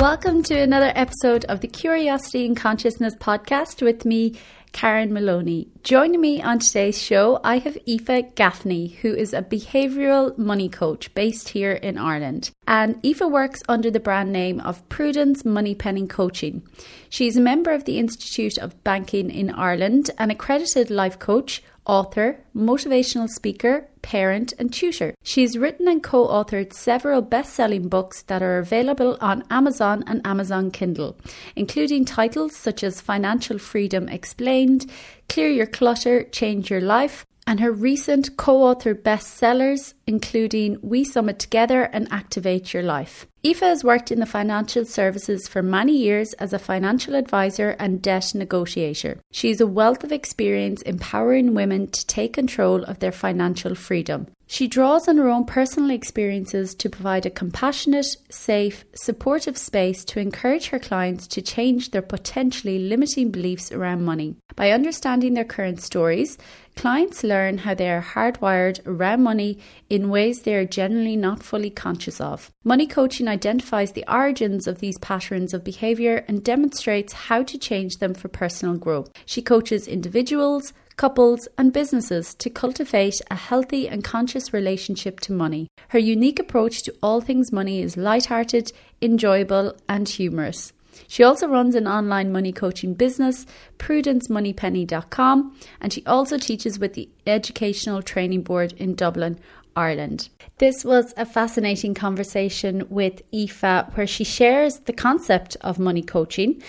[0.00, 4.34] Welcome to another episode of the Curiosity and Consciousness podcast with me,
[4.72, 5.68] Karen Maloney.
[5.82, 11.12] Joining me on today's show, I have Aoife Gaffney, who is a behavioural money coach
[11.12, 12.50] based here in Ireland.
[12.66, 16.62] And Aoife works under the brand name of Prudence Money Moneypenny Coaching.
[17.10, 22.38] She's a member of the Institute of Banking in Ireland, an accredited life coach, author,
[22.54, 25.12] motivational speaker, parent, and tutor.
[25.24, 30.24] She's written and co authored several best selling books that are available on Amazon and
[30.24, 31.16] Amazon Kindle,
[31.56, 34.88] including titles such as Financial Freedom Explained,
[35.28, 41.40] Clear Your Clutter, Change Your Life, and her recent co authored bestsellers, including We Summit
[41.40, 43.26] Together and Activate Your Life.
[43.42, 48.02] Aoife has worked in the financial services for many years as a financial advisor and
[48.02, 49.18] debt negotiator.
[49.32, 54.26] She has a wealth of experience empowering women to take control of their financial freedom.
[54.46, 60.20] She draws on her own personal experiences to provide a compassionate, safe, supportive space to
[60.20, 64.36] encourage her clients to change their potentially limiting beliefs around money.
[64.54, 66.36] By understanding their current stories,
[66.80, 69.58] clients learn how they are hardwired around money
[69.90, 72.50] in ways they are generally not fully conscious of.
[72.64, 77.98] Money coaching identifies the origins of these patterns of behavior and demonstrates how to change
[77.98, 79.10] them for personal growth.
[79.26, 85.68] She coaches individuals, couples, and businesses to cultivate a healthy and conscious relationship to money.
[85.88, 90.72] Her unique approach to all things money is light-hearted, enjoyable, and humorous.
[91.08, 93.46] She also runs an online money coaching business,
[93.78, 99.38] prudencemoneypenny.com, and she also teaches with the Educational Training Board in Dublin,
[99.76, 100.28] Ireland.
[100.58, 106.62] This was a fascinating conversation with Aoife where she shares the concept of money coaching,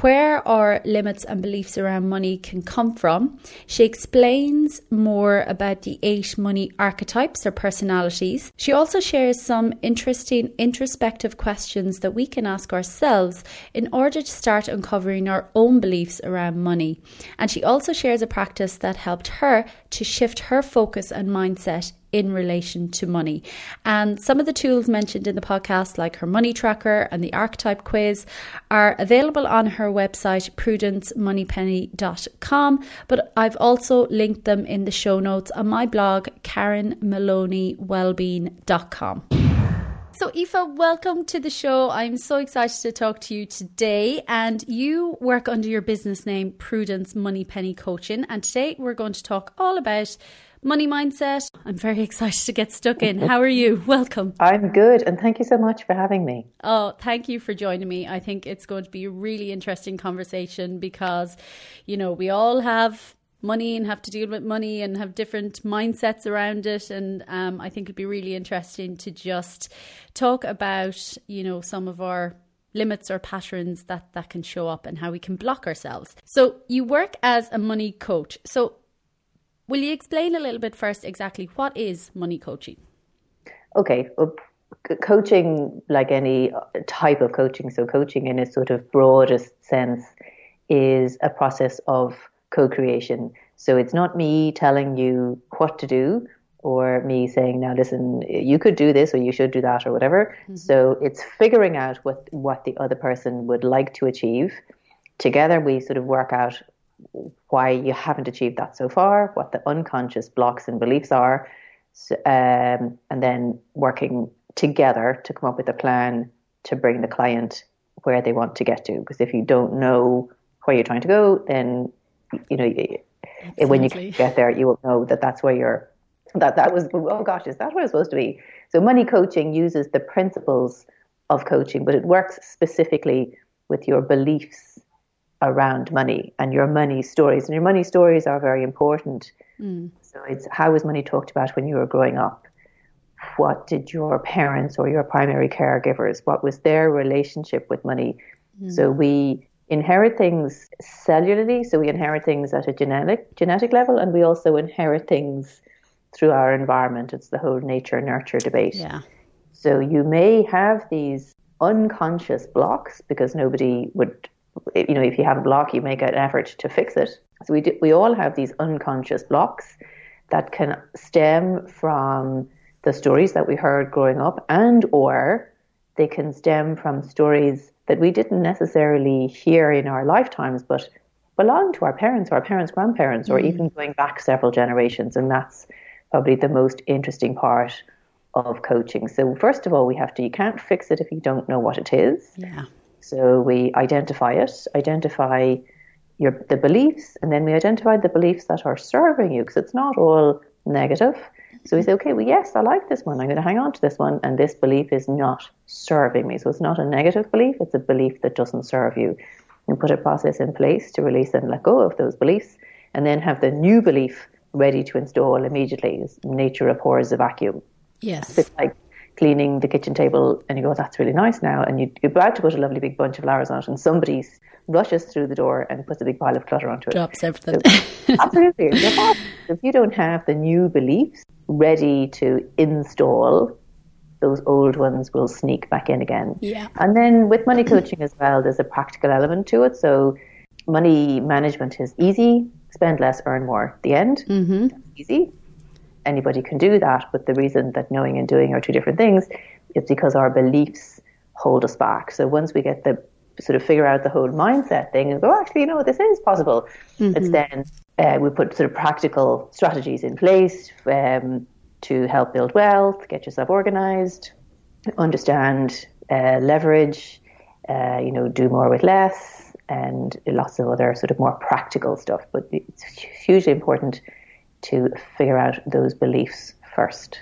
[0.00, 3.38] where our limits and beliefs around money can come from.
[3.66, 8.52] She explains more about the eight money archetypes or personalities.
[8.56, 13.42] She also shares some interesting introspective questions that we can ask ourselves
[13.72, 17.00] in order to start uncovering our own beliefs around money.
[17.38, 21.92] And she also shares a practice that helped her to shift her focus and mindset
[22.16, 23.42] in relation to money.
[23.84, 27.34] And some of the tools mentioned in the podcast, like her money tracker and the
[27.34, 28.24] archetype quiz,
[28.70, 32.84] are available on her website, prudencemoneypenny.com.
[33.08, 39.22] But I've also linked them in the show notes on my blog, karenmaloneywellbeing.com.
[40.12, 41.90] So, Aoife, welcome to the show.
[41.90, 44.22] I'm so excited to talk to you today.
[44.26, 48.24] And you work under your business name, Prudence Moneypenny Coaching.
[48.30, 50.16] And today we're going to talk all about
[50.66, 51.48] money mindset.
[51.64, 53.20] I'm very excited to get stuck in.
[53.20, 53.82] How are you?
[53.86, 54.34] Welcome.
[54.40, 56.46] I'm good, and thank you so much for having me.
[56.62, 58.06] Oh, thank you for joining me.
[58.06, 61.36] I think it's going to be a really interesting conversation because,
[61.86, 65.62] you know, we all have money and have to deal with money and have different
[65.62, 66.90] mindsets around it.
[66.90, 69.72] And um, I think it'd be really interesting to just
[70.14, 72.36] talk about, you know, some of our
[72.74, 76.14] limits or patterns that that can show up and how we can block ourselves.
[76.24, 78.38] So you work as a money coach.
[78.44, 78.74] So
[79.68, 82.76] Will you explain a little bit first exactly what is money coaching?
[83.74, 84.08] Okay.
[84.16, 84.34] Well,
[85.02, 86.52] coaching, like any
[86.86, 90.04] type of coaching, so coaching in a sort of broadest sense,
[90.68, 92.16] is a process of
[92.50, 93.32] co creation.
[93.56, 96.28] So it's not me telling you what to do
[96.58, 99.92] or me saying, now listen, you could do this or you should do that or
[99.92, 100.36] whatever.
[100.42, 100.56] Mm-hmm.
[100.56, 104.52] So it's figuring out what, what the other person would like to achieve.
[105.18, 106.60] Together, we sort of work out
[107.48, 111.48] why you haven't achieved that so far, what the unconscious blocks and beliefs are,
[112.24, 116.30] um, and then working together to come up with a plan
[116.64, 117.64] to bring the client
[118.02, 118.98] where they want to get to.
[118.98, 120.30] Because if you don't know
[120.64, 121.92] where you're trying to go, then
[122.50, 123.66] you know Absolutely.
[123.66, 125.90] when you get there, you will know that that's where you're.
[126.34, 128.40] That that was oh gosh, is that where it's supposed to be?
[128.68, 130.84] So money coaching uses the principles
[131.30, 133.36] of coaching, but it works specifically
[133.68, 134.78] with your beliefs
[135.42, 137.44] around money and your money stories.
[137.44, 139.32] And your money stories are very important.
[139.60, 139.90] Mm.
[140.00, 142.46] So it's how was money talked about when you were growing up?
[143.36, 148.16] What did your parents or your primary caregivers, what was their relationship with money?
[148.62, 148.72] Mm.
[148.72, 154.12] So we inherit things cellularly, so we inherit things at a genetic genetic level, and
[154.12, 155.60] we also inherit things
[156.14, 157.12] through our environment.
[157.12, 158.76] It's the whole nature nurture debate.
[158.76, 159.00] Yeah.
[159.52, 164.28] So you may have these unconscious blocks because nobody would
[164.74, 167.10] you know, if you have a block, you make an effort to fix it.
[167.44, 169.76] So we do, we all have these unconscious blocks
[170.30, 172.48] that can stem from
[172.82, 175.52] the stories that we heard growing up, and or
[175.96, 180.88] they can stem from stories that we didn't necessarily hear in our lifetimes, but
[181.36, 183.46] belong to our parents, or our parents' grandparents, or mm.
[183.46, 185.16] even going back several generations.
[185.16, 185.66] And that's
[186.10, 187.82] probably the most interesting part
[188.34, 189.08] of coaching.
[189.08, 191.58] So first of all, we have to you can't fix it if you don't know
[191.58, 192.32] what it is.
[192.36, 192.64] Yeah.
[193.06, 195.56] So we identify it, identify
[196.18, 199.74] your the beliefs, and then we identify the beliefs that are serving you because it's
[199.74, 201.14] not all negative.
[201.66, 203.20] So we say, okay, well, yes, I like this one.
[203.20, 206.38] I'm going to hang on to this one, and this belief is not serving me.
[206.38, 209.16] So it's not a negative belief; it's a belief that doesn't serve you.
[209.68, 212.56] And put a process in place to release and let go of those beliefs,
[212.94, 216.04] and then have the new belief ready to install immediately.
[216.24, 217.62] Nature abhors a vacuum.
[218.00, 218.74] Yes, it's like
[219.16, 222.36] cleaning the kitchen table, and you go, "That's really nice now," and you, you're about
[222.36, 225.34] to put a lovely big bunch of flowers on it, and somebody's rushes through the
[225.34, 226.92] door and puts a big pile of clutter onto it.
[226.92, 227.60] Drops everything.
[228.06, 228.70] So, absolutely.
[229.48, 233.56] if you don't have the new beliefs ready to install,
[234.20, 236.36] those old ones will sneak back in again.
[236.40, 236.68] Yeah.
[236.76, 239.76] And then with money coaching as well, there's a practical element to it.
[239.76, 240.16] So
[240.66, 243.78] money management is easy, spend less, earn more.
[243.82, 244.68] The end, mm-hmm.
[244.96, 245.32] easy.
[246.06, 249.28] Anybody can do that, but the reason that knowing and doing are two different things
[249.74, 251.00] is because our beliefs
[251.34, 252.10] hold us back.
[252.10, 253.02] So once we get the
[253.40, 256.20] sort of figure out the whole mindset thing and go, actually, you know, this is
[256.20, 256.66] possible.
[256.98, 257.16] Mm-hmm.
[257.16, 257.64] It's then
[257.98, 261.46] uh, we put sort of practical strategies in place um,
[261.82, 264.32] to help build wealth, get yourself organized,
[264.98, 267.20] understand uh, leverage,
[267.68, 271.96] uh, you know, do more with less, and lots of other sort of more practical
[271.96, 272.22] stuff.
[272.32, 274.00] But it's hugely important
[274.70, 277.20] to figure out those beliefs first.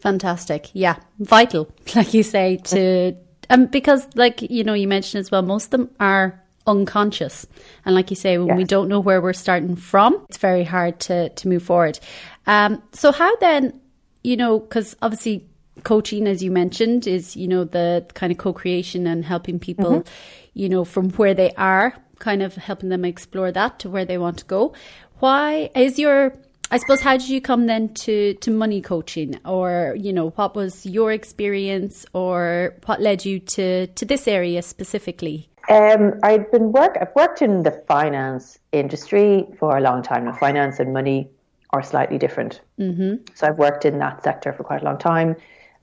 [0.00, 0.70] Fantastic.
[0.72, 0.96] Yeah.
[1.18, 3.16] Vital, like you say, to
[3.50, 7.46] um, because, like you know, you mentioned as well, most of them are unconscious,
[7.84, 8.56] and like you say, when yes.
[8.56, 11.98] we don't know where we're starting from, it's very hard to to move forward.
[12.46, 13.80] Um, so how then,
[14.22, 15.46] you know, because obviously
[15.84, 20.08] coaching, as you mentioned, is you know the kind of co-creation and helping people, mm-hmm.
[20.54, 24.18] you know, from where they are, kind of helping them explore that to where they
[24.18, 24.74] want to go.
[25.20, 26.34] Why is your
[26.70, 30.54] I suppose how did you come then to to money coaching, or you know what
[30.54, 35.48] was your experience, or what led you to to this area specifically?
[35.70, 36.96] Um, I've been work.
[37.00, 40.24] I've worked in the finance industry for a long time.
[40.24, 41.28] Now, finance and money
[41.70, 42.60] are slightly different.
[42.78, 43.24] Mm-hmm.
[43.34, 45.36] So I've worked in that sector for quite a long time,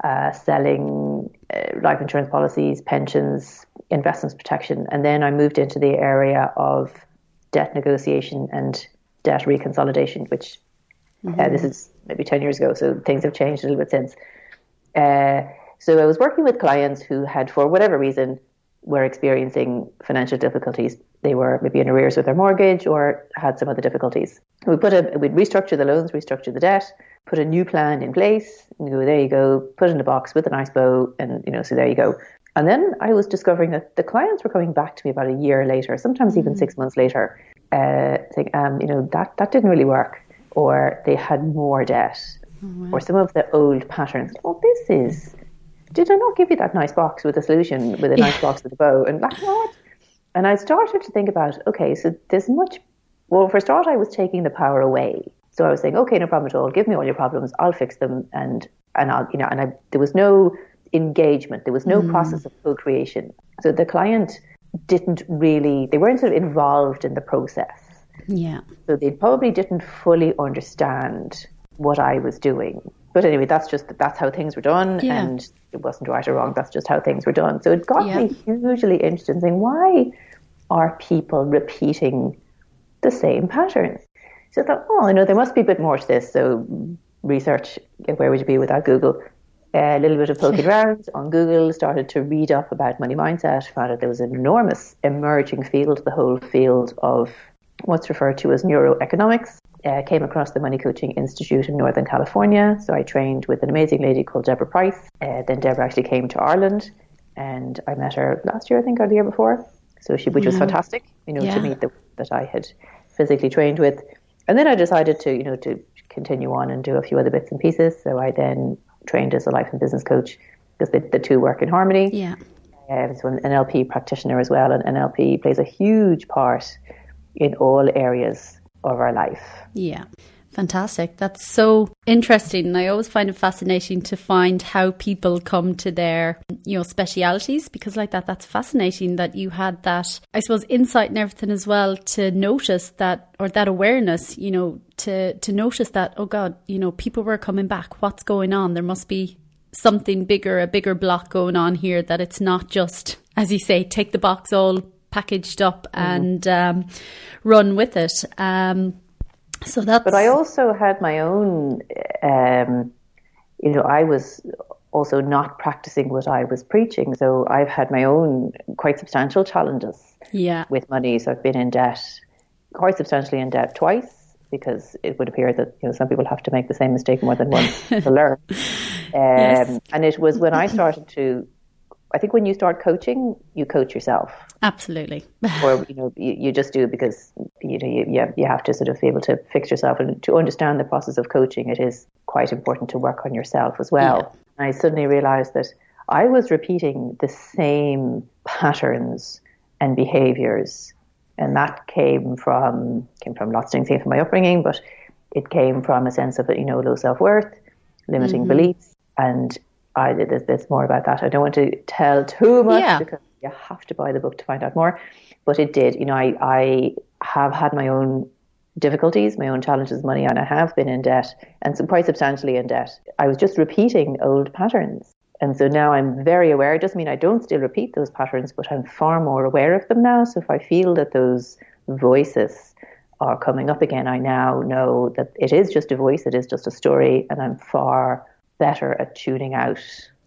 [0.04, 5.98] uh, selling uh, life insurance policies, pensions, investments protection, and then I moved into the
[5.98, 6.92] area of
[7.52, 8.86] debt negotiation and
[9.24, 10.60] debt reconsolidation, which
[11.26, 11.40] Mm-hmm.
[11.40, 14.16] Uh, this is maybe 10 years ago, so things have changed a little bit since.
[14.96, 15.42] Uh,
[15.80, 18.40] so I was working with clients who had, for whatever reason,
[18.84, 20.98] were experiencing financial difficulties.
[21.24, 24.40] They were maybe in arrears with their mortgage or had some other difficulties.
[24.68, 26.86] We put a, we'd restructure the loans, restructure the debt,
[27.26, 30.36] put a new plan in place, and go, there you go, put in a box
[30.36, 32.16] with a nice bow, and you know, so there you go.
[32.56, 35.34] And then I was discovering that the clients were coming back to me about a
[35.34, 36.58] year later, sometimes even mm.
[36.58, 40.22] six months later, uh, saying, um, you know, that, that didn't really work
[40.56, 42.20] or they had more debt,
[42.64, 42.90] oh, wow.
[42.94, 44.32] or some of the old patterns.
[44.44, 45.36] Oh, this is.
[45.94, 48.64] Did I not give you that nice box with a solution, with a nice box
[48.64, 49.04] with a bow?
[49.04, 49.76] And like, what?
[50.34, 52.80] And I started to think about, okay, so there's much.
[53.30, 55.32] Well, for a start, I was taking the power away.
[55.52, 56.70] So I was saying, okay, no problem at all.
[56.70, 57.54] Give me all your problems.
[57.60, 60.56] I'll fix them, and and I'll, you know, and I, there was no
[60.92, 61.64] engagement.
[61.64, 62.10] There was no mm.
[62.10, 63.34] process of co-creation.
[63.62, 64.40] So the client
[64.88, 65.88] didn't really.
[65.92, 67.85] They weren't sort of involved in the process.
[68.28, 68.62] Yeah.
[68.88, 71.46] So they probably didn't fully understand
[71.78, 72.82] what I was doing.
[73.14, 75.22] But anyway, that's just that's how things were done, yeah.
[75.22, 76.54] and it wasn't right or wrong.
[76.54, 77.62] That's just how things were done.
[77.62, 78.24] So it got yeah.
[78.24, 80.12] me hugely interested in saying, why
[80.70, 82.36] are people repeating
[83.02, 84.02] the same patterns?
[84.52, 86.32] So I thought, oh, you know, there must be a bit more to this.
[86.32, 86.68] So
[87.24, 89.22] research, eh, where would you be without Google?
[89.76, 93.68] a little bit of poking around on Google, started to read up about money mindset,
[93.74, 97.30] found out there was an enormous emerging field, the whole field of
[97.86, 99.58] what's referred to as neuroeconomics.
[99.86, 102.76] Uh, came across the Money Coaching Institute in Northern California.
[102.84, 104.98] So I trained with an amazing lady called Deborah Price.
[105.22, 106.90] Uh, then Deborah actually came to Ireland,
[107.36, 109.64] and I met her last year, I think, or the year before.
[110.02, 110.64] So she, which was mm-hmm.
[110.64, 111.54] fantastic, you know, yeah.
[111.54, 112.68] to meet the, that I had
[113.16, 114.02] physically trained with.
[114.48, 117.30] And then I decided to, you know, to continue on and do a few other
[117.30, 117.96] bits and pieces.
[118.02, 120.40] So I then trained as a life and business coach
[120.78, 122.10] because the, the two work in harmony.
[122.12, 122.36] Yeah.
[122.90, 126.78] Uh, so an NLP practitioner as well, and NLP plays a huge part
[127.36, 129.42] in all areas of our life.
[129.74, 130.06] Yeah.
[130.56, 131.18] Fantastic.
[131.18, 132.68] That's so interesting.
[132.68, 136.84] And I always find it fascinating to find how people come to their, you know,
[136.84, 141.52] specialities because like that, that's fascinating that you had that, I suppose, insight and everything
[141.52, 146.26] as well to notice that or that awareness, you know, to to notice that, oh
[146.26, 148.02] God, you know, people were coming back.
[148.02, 148.76] What's going on?
[148.76, 149.38] There must be
[149.74, 153.84] something bigger, a bigger block going on here that it's not just, as you say,
[153.84, 154.80] take the box all
[155.16, 156.02] packaged up mm.
[156.02, 156.86] and um,
[157.46, 158.12] run with it.
[158.38, 158.94] Um,
[159.66, 160.04] so that's.
[160.04, 161.82] But I also had my own.
[162.22, 162.92] Um,
[163.64, 164.42] you know, I was
[164.92, 167.16] also not practicing what I was preaching.
[167.16, 169.98] So I've had my own quite substantial challenges
[170.34, 170.66] yeah.
[170.70, 171.18] with money.
[171.20, 172.02] So I've been in debt,
[172.74, 174.12] quite substantially in debt twice
[174.52, 177.24] because it would appear that you know some people have to make the same mistake
[177.24, 178.38] more than once to learn.
[178.50, 178.58] Um,
[179.14, 179.80] yes.
[179.94, 181.48] And it was when I started to
[182.16, 184.32] I think when you start coaching, you coach yourself.
[184.64, 185.26] Absolutely.
[185.64, 188.88] or you know, you, you, just do because you know you, you have to sort
[188.88, 191.68] of be able to fix yourself and to understand the process of coaching.
[191.68, 194.34] It is quite important to work on yourself as well.
[194.58, 194.68] Yeah.
[194.68, 195.68] I suddenly realised that
[196.08, 199.42] I was repeating the same patterns
[199.82, 200.94] and behaviours,
[201.38, 203.90] and that came from came from lots of things.
[203.90, 204.80] Came from my upbringing, but
[205.36, 207.54] it came from a sense of you know low self worth,
[208.08, 208.58] limiting mm-hmm.
[208.58, 209.58] beliefs, and
[209.96, 211.24] I there's, there's more about that.
[211.24, 213.00] I don't want to tell too much yeah.
[213.00, 215.00] because you have to buy the book to find out more.
[215.46, 215.96] But it did.
[215.96, 218.30] You know, I I have had my own
[218.78, 222.58] difficulties, my own challenges money, and I have been in debt and some quite substantially
[222.58, 222.92] in debt.
[223.20, 225.14] I was just repeating old patterns.
[225.42, 226.74] And so now I'm very aware.
[226.76, 229.88] It doesn't mean I don't still repeat those patterns, but I'm far more aware of
[229.88, 230.24] them now.
[230.24, 232.74] So if I feel that those voices
[233.20, 236.48] are coming up again, I now know that it is just a voice, it is
[236.48, 238.26] just a story, and I'm far
[238.58, 239.80] better at tuning out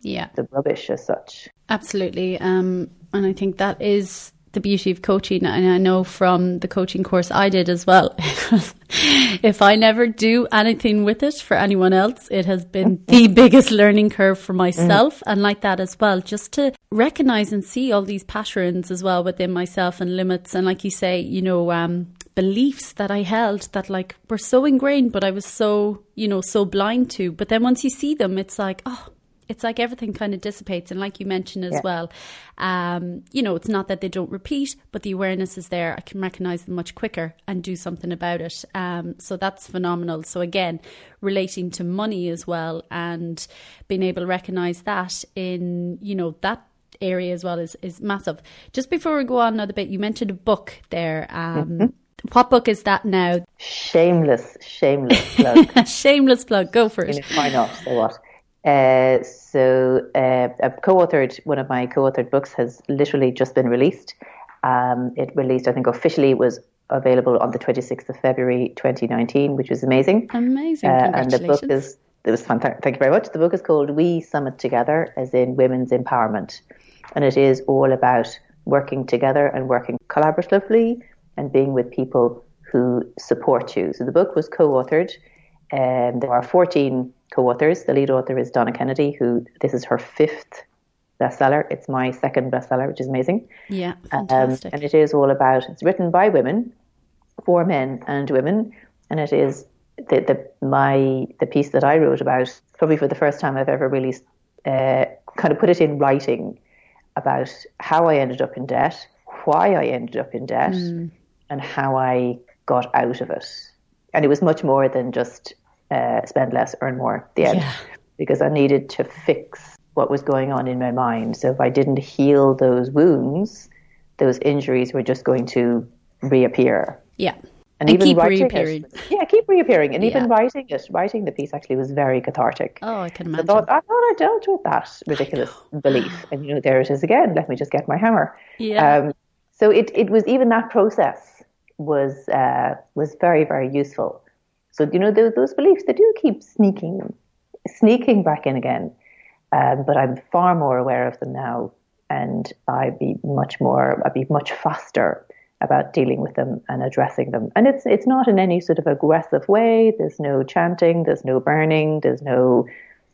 [0.02, 0.28] yeah.
[0.34, 1.48] the rubbish as such.
[1.68, 2.38] Absolutely.
[2.40, 5.44] Um, and I think that is the beauty of coaching.
[5.44, 8.14] And I know from the coaching course I did as well.
[8.18, 13.70] if I never do anything with it for anyone else, it has been the biggest
[13.70, 15.20] learning curve for myself.
[15.20, 15.32] Mm.
[15.32, 19.22] And like that as well, just to recognize and see all these patterns as well
[19.22, 20.54] within myself and limits.
[20.54, 24.64] And like you say, you know, um, beliefs that I held that like were so
[24.64, 27.32] ingrained, but I was so, you know, so blind to.
[27.32, 29.08] But then once you see them, it's like, oh,
[29.48, 30.92] it's like everything kind of dissipates.
[30.92, 31.80] And like you mentioned as yeah.
[31.82, 32.12] well,
[32.58, 35.96] um, you know, it's not that they don't repeat, but the awareness is there.
[35.98, 38.64] I can recognize them much quicker and do something about it.
[38.72, 40.22] Um, so that's phenomenal.
[40.22, 40.78] So again,
[41.20, 43.44] relating to money as well and
[43.88, 46.64] being able to recognize that in, you know, that
[47.00, 48.40] area as well is, is massive.
[48.72, 51.26] Just before we go on another bit, you mentioned a book there.
[51.30, 51.86] Um, mm-hmm
[52.32, 53.44] what book is that now?
[53.58, 55.86] Shameless, shameless plug.
[55.86, 56.72] shameless plug.
[56.72, 57.24] Go for it.
[57.34, 57.70] why not?
[57.84, 58.18] So what?
[58.64, 64.14] Uh, so uh, I've co-authored one of my co-authored books has literally just been released.
[64.64, 66.58] Um, it released, I think, officially was
[66.90, 70.28] available on the 26th of February 2019, which was amazing.
[70.34, 70.90] Amazing.
[70.90, 72.82] Uh, and the book is it was fantastic.
[72.82, 73.30] Thank you very much.
[73.32, 76.60] The book is called We Summit Together, as in women's empowerment,
[77.14, 81.00] and it is all about working together and working collaboratively
[81.38, 83.92] and being with people who support you.
[83.94, 85.10] So the book was co-authored.
[85.72, 87.84] Um, there are 14 co-authors.
[87.84, 90.62] The lead author is Donna Kennedy, who this is her fifth
[91.20, 91.64] bestseller.
[91.70, 93.48] It's my second bestseller, which is amazing.
[93.68, 94.72] Yeah, fantastic.
[94.72, 95.64] Um, and it is all about.
[95.68, 96.72] It's written by women,
[97.44, 98.72] for men and women,
[99.10, 99.64] and it is
[99.96, 102.60] the the my the piece that I wrote about.
[102.78, 104.14] Probably for the first time I've ever really
[104.64, 105.04] uh,
[105.36, 106.58] kind of put it in writing
[107.16, 109.06] about how I ended up in debt,
[109.44, 111.10] why I ended up in debt, mm
[111.50, 113.46] and how I got out of it.
[114.14, 115.54] And it was much more than just
[115.90, 117.74] uh, spend less, earn more the end, yeah.
[118.16, 121.36] because I needed to fix what was going on in my mind.
[121.36, 123.68] So if I didn't heal those wounds,
[124.18, 125.86] those injuries were just going to
[126.22, 127.00] reappear.
[127.16, 127.34] Yeah.
[127.80, 128.84] And, and even keep reappearing.
[128.84, 129.94] It, yeah, keep reappearing.
[129.94, 130.10] And yeah.
[130.10, 132.80] even writing it, writing the piece actually was very cathartic.
[132.82, 133.48] Oh, I can imagine.
[133.48, 135.50] I thought, I thought I dealt with that ridiculous
[135.80, 136.26] belief.
[136.32, 137.34] And, you know, there it is again.
[137.34, 138.36] Let me just get my hammer.
[138.58, 138.96] Yeah.
[138.96, 139.12] Um,
[139.52, 141.37] so it, it was even that process
[141.78, 144.20] was uh, was very very useful.
[144.72, 147.14] So you know those, those beliefs they do keep sneaking
[147.66, 148.92] sneaking back in again,
[149.52, 151.72] um, but I'm far more aware of them now,
[152.10, 155.24] and I'd be much more I'd be much faster
[155.60, 157.50] about dealing with them and addressing them.
[157.56, 159.94] And it's it's not in any sort of aggressive way.
[159.98, 161.04] There's no chanting.
[161.04, 162.00] There's no burning.
[162.00, 162.66] There's no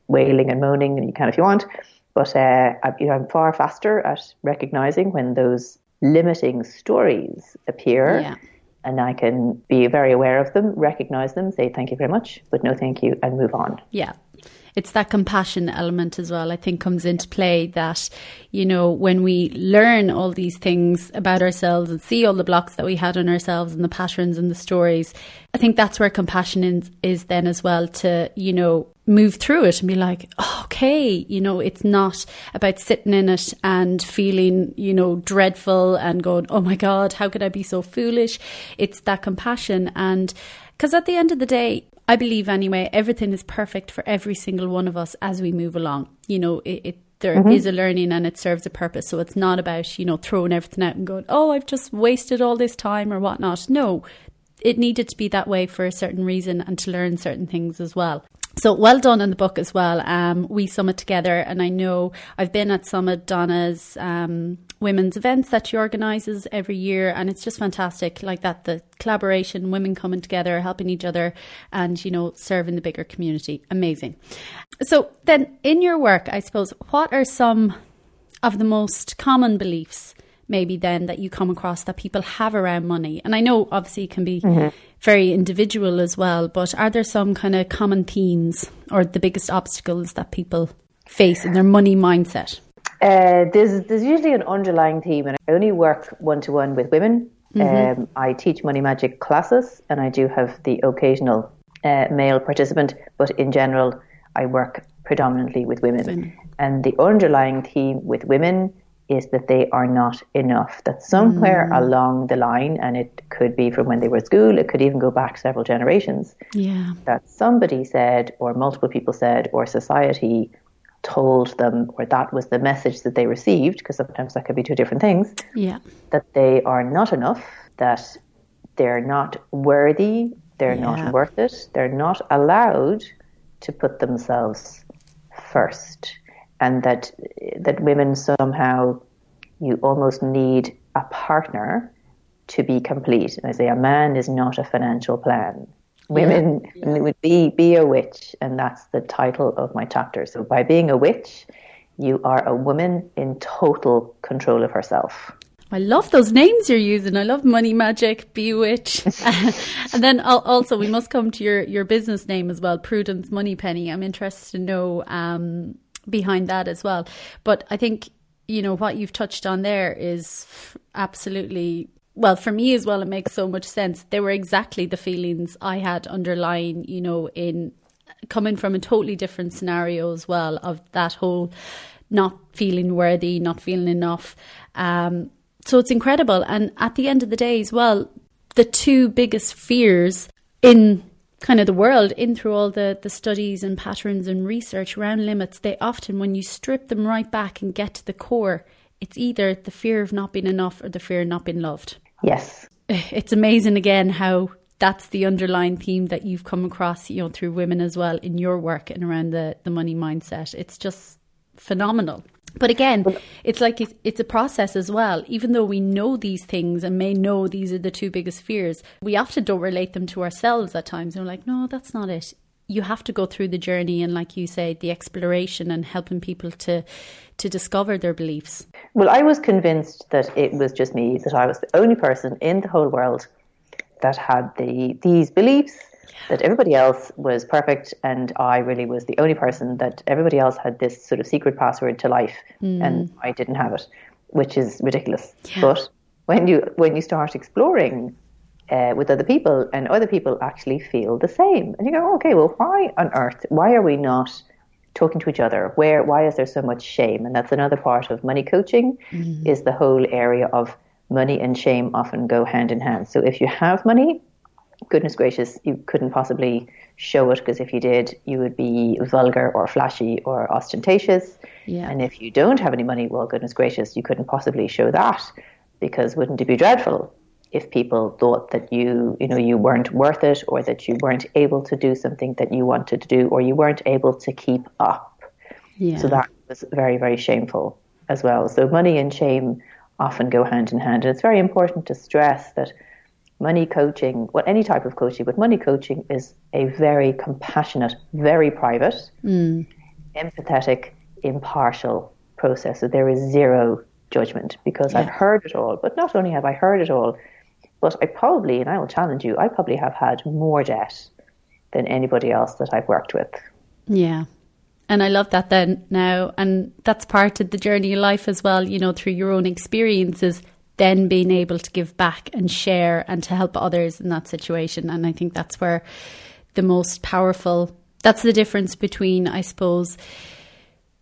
[0.09, 0.99] wailing and moaning.
[0.99, 1.67] And you can if you want.
[2.15, 8.21] But uh, I, you know, I'm far faster at recognizing when those limiting stories appear.
[8.21, 8.37] Yeah
[8.85, 12.43] and I can be very aware of them, recognize them, say thank you very much,
[12.51, 13.81] but no thank you, and move on.
[13.91, 14.13] Yeah.
[14.77, 18.09] It's that compassion element as well, I think, comes into play that,
[18.51, 22.75] you know, when we learn all these things about ourselves and see all the blocks
[22.75, 25.15] that we had on ourselves and the patterns and the stories,
[25.55, 29.65] I think that's where compassion is, is then as well to, you know, move through
[29.65, 34.03] it and be like, oh, okay, you know, it's not about sitting in it and
[34.03, 38.41] feeling, you know, dreadful and going, oh my God, how could I be so foolish?
[38.79, 39.93] It's that compassion.
[39.95, 40.33] And
[40.77, 44.35] because at the end of the day, I believe anyway, everything is perfect for every
[44.35, 46.09] single one of us as we move along.
[46.27, 47.53] You know, it, it there mm-hmm.
[47.53, 49.09] is a learning and it serves a purpose.
[49.09, 52.43] So it's not about, you know, throwing everything out and going, oh, I've just wasted
[52.43, 53.71] all this time or whatnot.
[53.71, 54.03] No,
[54.61, 57.81] it needed to be that way for a certain reason and to learn certain things
[57.81, 58.25] as well.
[58.59, 60.01] So well done in the book as well.
[60.05, 65.51] Um, we summit together, and I know I've been at Summit Donna's um, women's events
[65.51, 68.23] that she organises every year, and it's just fantastic.
[68.23, 71.35] Like that, the collaboration, women coming together, helping each other,
[71.73, 73.63] and you know, serving the bigger community.
[73.71, 74.17] Amazing.
[74.83, 77.75] So then, in your work, I suppose, what are some
[78.43, 80.15] of the most common beliefs?
[80.49, 83.21] maybe then that you come across that people have around money?
[83.25, 84.69] And I know obviously it can be mm-hmm.
[85.01, 89.51] very individual as well, but are there some kind of common themes or the biggest
[89.51, 90.71] obstacles that people
[91.07, 92.61] face in their money mindset?
[93.01, 96.91] Uh, there's there's usually an underlying theme, and I only work one to one with
[96.91, 97.31] women.
[97.55, 98.01] Mm-hmm.
[98.01, 101.51] Um, I teach money magic classes, and I do have the occasional
[101.85, 104.01] uh, male participant, but in general,
[104.37, 106.07] I work predominantly with women.
[106.07, 106.39] women.
[106.59, 108.73] And the underlying theme with women
[109.09, 110.83] is that they are not enough.
[110.85, 111.79] That somewhere mm.
[111.79, 114.81] along the line, and it could be from when they were at school, it could
[114.81, 116.35] even go back several generations.
[116.55, 116.95] Yeah.
[117.05, 120.51] That somebody said, or multiple people said, or society
[121.05, 124.63] told them, or that was the message that they received, because sometimes that could be
[124.63, 125.35] two different things.
[125.55, 125.79] Yeah.
[126.11, 127.45] That they are not enough,
[127.77, 128.17] that
[128.77, 130.81] they're not worthy, they're yeah.
[130.81, 133.05] not worth it, they're not allowed
[133.61, 134.85] to put themselves
[135.51, 136.19] first
[136.61, 137.13] and that
[137.59, 139.01] that women somehow
[139.61, 141.93] you almost need a partner
[142.47, 143.37] to be complete.
[143.39, 145.67] And I say a man is not a financial plan.
[146.09, 146.99] Women yeah, yeah.
[146.99, 150.27] would be be a witch, and that's the title of my chapter.
[150.27, 151.47] So by being a witch,
[151.99, 155.33] you are a woman in total control of herself.
[155.73, 157.17] I love those names you're using.
[157.17, 159.05] I love Money Magic, Bewitch.
[159.93, 163.91] and then also, we must come to your, your business name as well, Prudence Moneypenny.
[163.91, 165.77] I'm interested to know um,
[166.09, 167.09] behind that as well.
[167.43, 168.11] But I think,
[168.47, 170.47] you know, what you've touched on there is
[170.95, 174.05] absolutely well, for me as well, it makes so much sense.
[174.11, 177.73] They were exactly the feelings I had underlying, you know, in
[178.29, 181.53] coming from a totally different scenario as well of that whole
[182.11, 184.37] not feeling worthy, not feeling enough.
[184.75, 185.31] Um,
[185.67, 186.45] so it's incredible.
[186.47, 188.11] And at the end of the day as well,
[188.55, 190.29] the two biggest fears
[190.63, 191.03] in
[191.41, 195.27] kind of the world in through all the, the studies and patterns and research around
[195.27, 198.65] limits, they often, when you strip them right back and get to the core,
[199.01, 201.99] it's either the fear of not being enough or the fear of not being loved.
[202.25, 202.69] Yes.
[202.89, 207.29] Eh, it's amazing again how that's the underlying theme that you've come across, you know,
[207.29, 210.55] through women as well in your work and around the, the money mindset.
[210.55, 211.19] It's just
[211.57, 212.25] phenomenal.
[212.59, 213.05] But again,
[213.43, 215.25] it's like it's, it's, a process as well.
[215.27, 218.83] Even though we know these things and may know these are the two biggest fears,
[219.03, 221.17] we often don't relate them to ourselves at times.
[221.17, 222.33] And we're like, no, that's not it.
[222.69, 226.21] You have to go through the journey and, like you say, the exploration and helping
[226.21, 226.85] people to
[227.39, 228.67] to discover their beliefs.
[228.95, 232.37] Well, I was convinced that it was just me, that I was the only person
[232.41, 233.27] in the whole world
[234.03, 235.79] that had the these beliefs
[236.29, 240.57] that everybody else was perfect and I really was the only person that everybody else
[240.57, 242.83] had this sort of secret password to life mm.
[242.83, 243.87] and I didn't have it,
[244.29, 245.35] which is ridiculous.
[245.45, 245.61] Yeah.
[245.63, 245.89] But
[246.27, 248.15] when you when you start exploring
[248.71, 252.35] uh, with other people and other people actually feel the same and you go, okay,
[252.35, 253.45] well, why on earth?
[253.51, 254.31] Why are we not
[254.95, 255.73] talking to each other?
[255.75, 257.27] Where why is there so much shame?
[257.27, 259.47] And that's another part of money coaching mm.
[259.47, 260.77] is the whole area of
[261.11, 263.09] money and shame often go hand in hand.
[263.09, 264.21] So if you have money
[264.89, 269.51] goodness gracious, you couldn't possibly show it because if you did, you would be vulgar
[269.53, 271.39] or flashy or ostentatious.
[271.67, 271.89] Yeah.
[271.89, 275.23] And if you don't have any money, well, goodness gracious, you couldn't possibly show that
[275.81, 277.15] because wouldn't it be dreadful
[277.55, 281.25] if people thought that you, you know, you weren't worth it or that you weren't
[281.37, 284.63] able to do something that you wanted to do or you weren't able to keep
[284.81, 285.23] up.
[285.77, 285.99] Yeah.
[285.99, 288.49] So that was very, very shameful as well.
[288.49, 289.63] So money and shame
[290.01, 291.05] often go hand in hand.
[291.05, 292.73] And it's very important to stress that
[293.39, 298.51] money coaching, well, any type of coaching, but money coaching is a very compassionate, very
[298.51, 299.65] private, mm.
[300.17, 300.91] empathetic,
[301.23, 302.81] impartial process.
[302.81, 305.01] So there is zero judgment because yeah.
[305.01, 305.77] I've heard it all.
[305.77, 307.17] But not only have I heard it all,
[307.85, 311.07] but I probably, and I will challenge you, I probably have had more debt
[311.73, 313.29] than anybody else that I've worked with.
[313.87, 314.25] Yeah.
[314.89, 316.33] And I love that then now.
[316.39, 319.45] And that's part of the journey of life as well, you know, through your own
[319.45, 320.41] experiences
[320.79, 324.89] then being able to give back and share and to help others in that situation.
[324.89, 325.85] And I think that's where
[326.55, 329.99] the most powerful, that's the difference between, I suppose,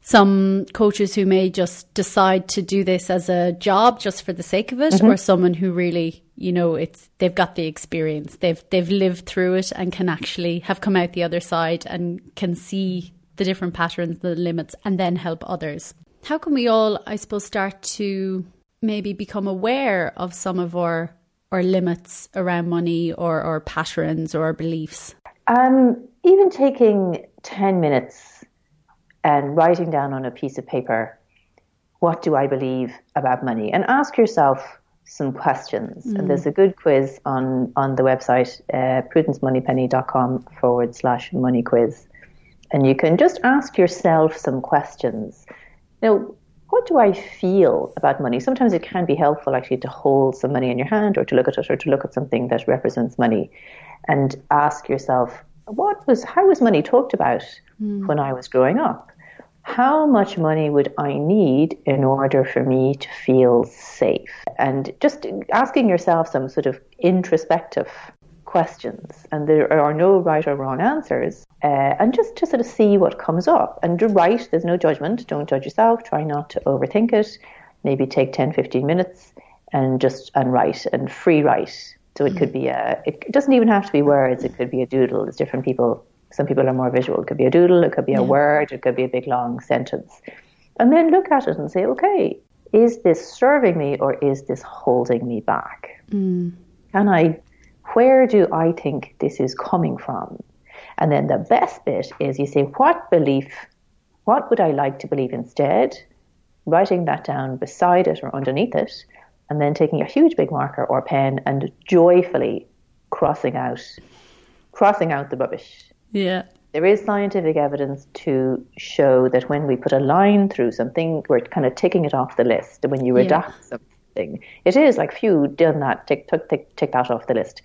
[0.02, 4.42] some coaches who may just decide to do this as a job just for the
[4.42, 5.06] sake of it mm-hmm.
[5.06, 9.54] or someone who really you know it's they've got the experience they've they've lived through
[9.54, 13.74] it and can actually have come out the other side and can see the different
[13.74, 18.44] patterns the limits and then help others how can we all i suppose start to
[18.82, 21.14] maybe become aware of some of our
[21.52, 25.14] our limits around money or or patterns or beliefs?
[25.46, 28.31] Um, even taking 10 minutes
[29.24, 31.18] and writing down on a piece of paper,
[32.00, 33.72] what do I believe about money?
[33.72, 36.06] And ask yourself some questions.
[36.06, 36.18] Mm.
[36.18, 42.08] And there's a good quiz on, on the website, uh, prudencemoneypenny.com forward slash money quiz.
[42.72, 45.46] And you can just ask yourself some questions.
[46.02, 46.36] You know,
[46.70, 48.40] what do I feel about money?
[48.40, 51.34] Sometimes it can be helpful actually to hold some money in your hand or to
[51.34, 53.50] look at it or to look at something that represents money
[54.08, 57.44] and ask yourself, what was, how was money talked about
[57.80, 58.06] mm.
[58.06, 59.11] when I was growing up?
[59.62, 64.44] How much money would I need in order for me to feel safe?
[64.58, 67.88] And just asking yourself some sort of introspective
[68.44, 69.26] questions.
[69.32, 71.46] And there are no right or wrong answers.
[71.62, 73.78] Uh, and just to sort of see what comes up.
[73.82, 75.26] And to write, there's no judgment.
[75.26, 76.02] Don't judge yourself.
[76.04, 77.38] Try not to overthink it.
[77.82, 79.32] Maybe take 10, 15 minutes
[79.72, 81.96] and just and write and free write.
[82.16, 84.44] So it could be a, it doesn't even have to be words.
[84.44, 85.22] It could be a doodle.
[85.24, 86.04] There's different people.
[86.32, 87.20] Some people are more visual.
[87.22, 87.84] It could be a doodle.
[87.84, 88.26] It could be a yeah.
[88.26, 88.72] word.
[88.72, 90.20] It could be a big long sentence.
[90.80, 92.38] And then look at it and say, okay,
[92.72, 96.02] is this serving me or is this holding me back?
[96.10, 96.52] Mm.
[96.92, 97.38] Can I,
[97.94, 100.42] where do I think this is coming from?
[100.98, 103.52] And then the best bit is you say, what belief,
[104.24, 105.96] what would I like to believe instead?
[106.64, 109.04] Writing that down beside it or underneath it,
[109.50, 112.66] and then taking a huge big marker or pen and joyfully
[113.10, 113.82] crossing out,
[114.72, 115.91] crossing out the rubbish.
[116.12, 116.44] Yeah.
[116.72, 121.40] There is scientific evidence to show that when we put a line through something, we're
[121.40, 122.84] kind of ticking it off the list.
[122.86, 123.52] When you redact yeah.
[123.60, 124.42] something.
[124.64, 127.62] It is like, phew, done that, tick, tick, tick, tick that off the list.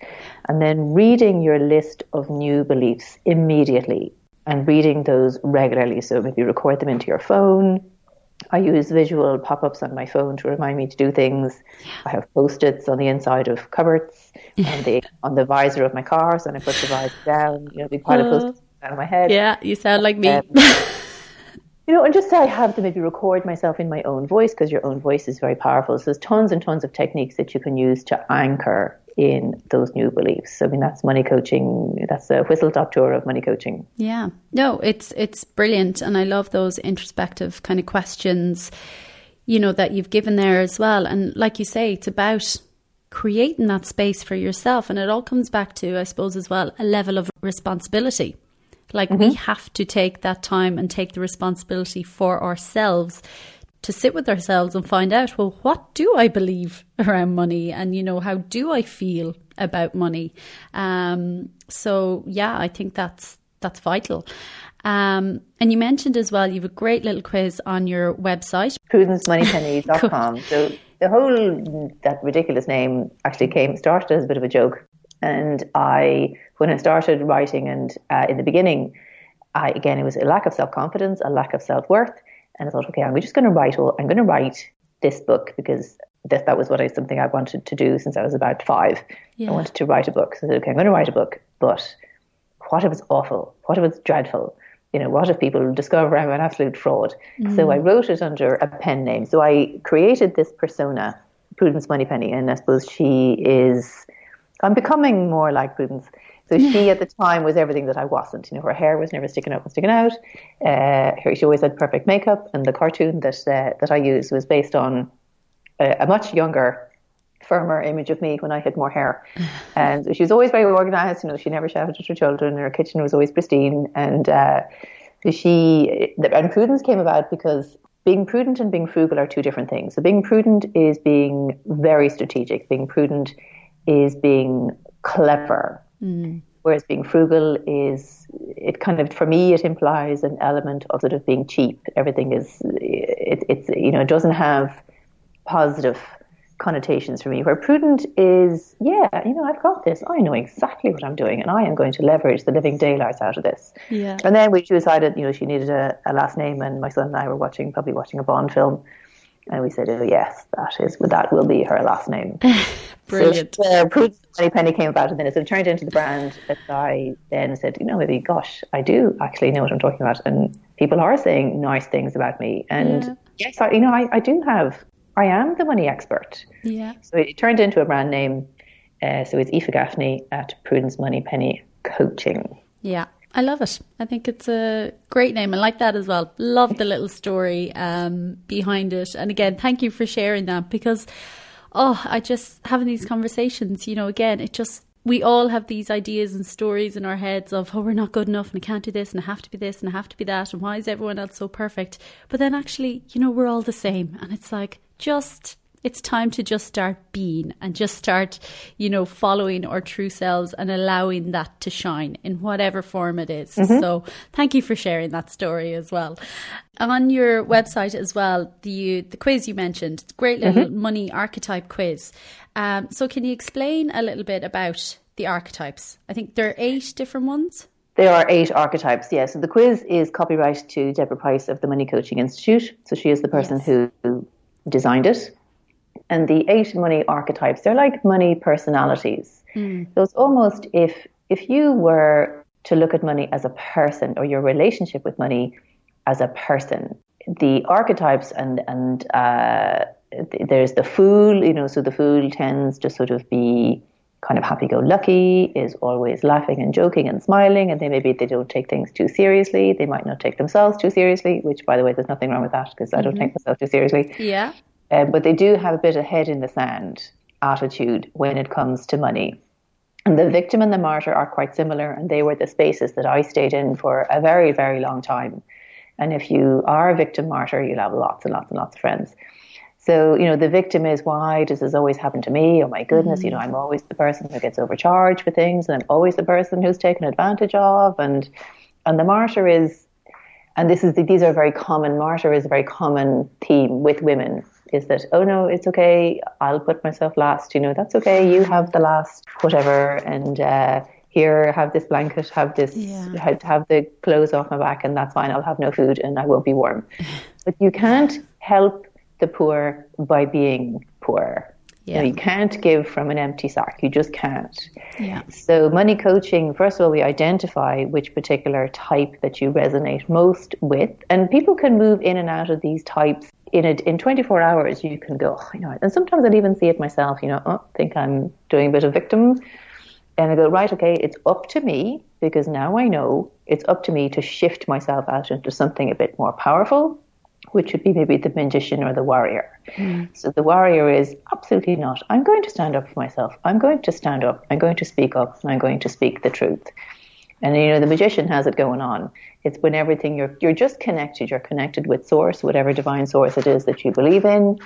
[0.48, 4.12] And then reading your list of new beliefs immediately
[4.46, 6.00] and reading those regularly.
[6.00, 7.80] So maybe record them into your phone.
[8.50, 11.62] I use visual pop ups on my phone to remind me to do things.
[12.06, 15.94] I have post its on the inside of cupboards, on the on the visor of
[15.94, 18.62] my car, so when I put the visor down, you know, big pile of post
[18.82, 19.30] out of my head.
[19.30, 20.28] Yeah, you sound like me.
[20.28, 20.46] Um,
[21.86, 24.52] you know, and just say I have to maybe record myself in my own voice
[24.52, 25.98] because your own voice is very powerful.
[25.98, 29.92] So there's tons and tons of techniques that you can use to anchor in those
[29.96, 30.62] new beliefs.
[30.62, 32.06] I mean, that's money coaching.
[32.08, 33.84] That's a whistle top tour of money coaching.
[33.96, 38.70] Yeah, no, it's it's brilliant, and I love those introspective kind of questions,
[39.44, 41.04] you know, that you've given there as well.
[41.04, 42.56] And like you say, it's about
[43.10, 46.72] creating that space for yourself, and it all comes back to, I suppose, as well,
[46.78, 48.36] a level of responsibility.
[48.92, 49.18] Like mm-hmm.
[49.18, 53.20] we have to take that time and take the responsibility for ourselves
[53.88, 57.72] to sit with ourselves and find out, well, what do I believe around money?
[57.72, 60.34] And, you know, how do I feel about money?
[60.74, 64.26] Um, so yeah, I think that's, that's vital.
[64.84, 68.76] Um, and you mentioned as well, you have a great little quiz on your website.
[68.92, 70.40] prudencemoneypenny.com.
[70.50, 70.70] so
[71.00, 74.86] the whole, that ridiculous name actually came, started as a bit of a joke.
[75.22, 78.92] And I when I started writing, and uh, in the beginning,
[79.54, 82.12] I, again, it was a lack of self confidence, a lack of self worth.
[82.58, 84.68] And I thought, okay, I'm just going to write, I'm going to write
[85.02, 88.22] this book because that, that was what I, something I wanted to do since I
[88.22, 89.02] was about five.
[89.36, 89.50] Yeah.
[89.50, 90.34] I wanted to write a book.
[90.34, 91.94] So I said, okay, I'm going to write a book, but
[92.70, 93.54] what if it's awful?
[93.64, 94.56] What if it's dreadful?
[94.92, 97.14] You know, what if people discover I'm an absolute fraud?
[97.40, 97.54] Mm.
[97.54, 99.26] So I wrote it under a pen name.
[99.26, 101.18] So I created this persona,
[101.56, 104.06] Prudence Moneypenny, and I suppose she is,
[104.62, 106.06] I'm becoming more like Prudence.
[106.48, 108.50] So she at the time was everything that I wasn't.
[108.50, 110.12] You know, her hair was never sticking out and sticking out.
[110.64, 114.32] Uh, her, she always had perfect makeup, and the cartoon that uh, that I used
[114.32, 115.10] was based on
[115.78, 116.90] a, a, much younger,
[117.46, 119.24] firmer image of me when I had more hair.
[119.76, 121.22] And she was always very organised.
[121.22, 122.56] You know, she never shouted at her children.
[122.56, 124.62] Her kitchen was always pristine, and uh,
[125.30, 129.94] she and prudence came about because being prudent and being frugal are two different things.
[129.94, 132.68] So being prudent is being very strategic.
[132.70, 133.34] Being prudent
[133.86, 134.70] is being
[135.02, 136.42] clever Mm.
[136.62, 141.12] Whereas being frugal is, it kind of, for me, it implies an element of sort
[141.12, 141.80] of being cheap.
[141.96, 144.82] Everything is, it, it's, you know, it doesn't have
[145.46, 145.98] positive
[146.58, 147.42] connotations for me.
[147.42, 150.02] Where prudent is, yeah, you know, I've got this.
[150.08, 153.20] I know exactly what I'm doing, and I am going to leverage the living daylights
[153.20, 153.72] out of this.
[153.88, 154.18] Yeah.
[154.24, 157.06] And then we decided, you know, she needed a, a last name, and my son
[157.06, 158.82] and I were watching, probably watching a Bond film,
[159.50, 162.38] and we said, oh, yes, that is, that will be her last name.
[163.06, 163.54] Brilliant.
[163.54, 166.38] So, uh, Prudence Moneypenny came about, and then it sort of turned into the brand
[166.46, 170.02] that I then said, you know, maybe, gosh, I do actually know what I'm talking
[170.02, 170.20] about.
[170.26, 172.66] And people are saying nice things about me.
[172.68, 173.14] And yeah.
[173.38, 174.84] yes, I, you know, I, I do have,
[175.16, 176.44] I am the money expert.
[176.62, 176.92] Yeah.
[177.00, 178.46] So it turned into a brand name.
[179.02, 182.58] Uh, so it's Aoife Gaffney at Prudence Moneypenny Coaching.
[182.82, 183.06] Yeah.
[183.32, 183.78] I love it.
[184.00, 185.52] I think it's a great name.
[185.54, 186.32] I like that as well.
[186.38, 189.14] Love the little story um, behind it.
[189.14, 191.06] And again, thank you for sharing that because,
[191.72, 195.90] oh, I just having these conversations, you know, again, it just we all have these
[195.90, 198.84] ideas and stories in our heads of, oh, we're not good enough and I can't
[198.84, 200.60] do this and I have to be this and I have to be that and
[200.60, 201.98] why is everyone else so perfect?
[202.28, 204.18] But then actually, you know, we're all the same.
[204.20, 208.38] And it's like, just it's time to just start being and just start,
[208.76, 213.30] you know, following our true selves and allowing that to shine in whatever form it
[213.30, 213.54] is.
[213.54, 213.80] Mm-hmm.
[213.80, 216.18] So thank you for sharing that story as well.
[216.80, 220.78] On your website as well, the the quiz you mentioned, great little mm-hmm.
[220.78, 222.12] money archetype quiz.
[222.56, 225.98] Um, so can you explain a little bit about the archetypes?
[226.08, 227.68] I think there are eight different ones.
[227.96, 229.12] There are eight archetypes, yes.
[229.12, 229.26] Yeah.
[229.26, 232.76] So the quiz is copyright to Deborah Price of the Money Coaching Institute.
[232.84, 233.90] So she is the person yes.
[234.02, 234.26] who
[234.68, 235.36] designed it
[236.10, 239.42] and the eight money archetypes, they're like money personalities.
[239.54, 239.86] Mm.
[239.94, 244.24] So it's almost if if you were to look at money as a person or
[244.24, 245.56] your relationship with money
[246.06, 249.84] as a person, the archetypes and and uh,
[250.48, 253.82] there's the fool, you know, so the fool tends to sort of be
[254.20, 258.48] kind of happy-go-lucky, is always laughing and joking and smiling, and they maybe they don't
[258.48, 259.74] take things too seriously.
[259.78, 262.52] They might not take themselves too seriously, which, by the way, there's nothing wrong with
[262.52, 262.92] that because.
[262.94, 263.24] I don't mm-hmm.
[263.24, 264.14] take myself too seriously.
[264.18, 264.52] Yeah.
[264.90, 267.10] Um, but they do have a bit of head in the sand
[267.42, 269.40] attitude when it comes to money.
[270.06, 273.04] And the victim and the martyr are quite similar, and they were the spaces that
[273.04, 275.42] I stayed in for a very, very long time.
[275.98, 278.80] And if you are a victim martyr, you'll have lots and lots and lots of
[278.80, 279.14] friends.
[279.76, 282.62] So, you know, the victim is, why does this always happen to me?
[282.62, 285.82] Oh my goodness, you know, I'm always the person who gets overcharged for things, and
[285.82, 287.98] I'm always the person who's taken advantage of.
[287.98, 288.28] And
[288.86, 289.86] and the martyr is,
[290.56, 291.98] and this is these are very common.
[291.98, 296.60] Martyr is a very common theme with women is that oh no it's okay i'll
[296.60, 301.52] put myself last you know that's okay you have the last whatever and uh, here
[301.52, 303.16] have this blanket have this yeah.
[303.16, 306.18] have, have the clothes off my back and that's fine i'll have no food and
[306.18, 306.86] i won't be warm
[307.44, 308.86] but you can't help
[309.20, 311.54] the poor by being poor
[311.88, 311.96] yeah.
[311.96, 313.78] You, know, you can't give from an empty sack.
[313.82, 314.68] You just can't.
[315.00, 315.22] Yeah.
[315.30, 320.54] So, money coaching, first of all, we identify which particular type that you resonate most
[320.60, 320.90] with.
[321.08, 324.84] And people can move in and out of these types in a, in 24 hours.
[324.84, 327.42] You can go, oh, you know, and sometimes I'll even see it myself, you know,
[327.46, 329.40] oh, think I'm doing a bit of victim.
[330.16, 333.84] And I go, right, okay, it's up to me because now I know it's up
[333.84, 336.98] to me to shift myself out into something a bit more powerful
[337.52, 339.48] which would be maybe the magician or the warrior.
[339.76, 340.14] Mm.
[340.16, 342.02] So the warrior is absolutely not.
[342.10, 343.36] I'm going to stand up for myself.
[343.44, 344.44] I'm going to stand up.
[344.50, 346.64] I'm going to speak up and I'm going to speak the truth.
[347.42, 349.10] And you know, the magician has it going on.
[349.44, 351.30] It's when everything you're you're just connected.
[351.30, 354.58] You're connected with source, whatever divine source it is that you believe in.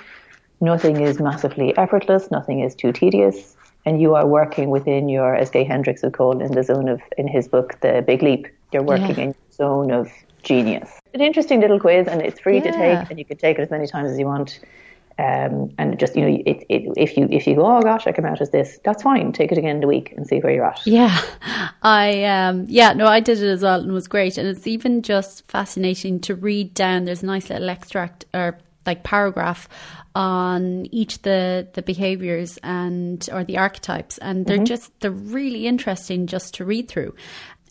[0.61, 2.31] Nothing is massively effortless.
[2.31, 3.55] Nothing is too tedious.
[3.85, 7.01] And you are working within your, as Gay Hendricks would call, in the zone of,
[7.17, 8.47] in his book, The Big Leap.
[8.71, 9.23] You're working yeah.
[9.23, 10.09] in your zone of
[10.41, 10.89] genius.
[11.13, 12.63] An interesting little quiz, and it's free yeah.
[12.63, 14.61] to take, and you can take it as many times as you want.
[15.19, 18.11] Um, and just you know, it, it, if you if you go, oh gosh, I
[18.11, 19.31] come out as this, that's fine.
[19.31, 20.81] Take it again in a week and see where you're at.
[20.85, 21.19] Yeah,
[21.83, 24.37] I um, yeah, no, I did it as well, and it was great.
[24.37, 27.05] And it's even just fascinating to read down.
[27.05, 29.69] There's a nice little extract or like paragraph
[30.15, 34.65] on each the the behaviors and or the archetypes, and they're mm-hmm.
[34.65, 37.13] just they're really interesting just to read through.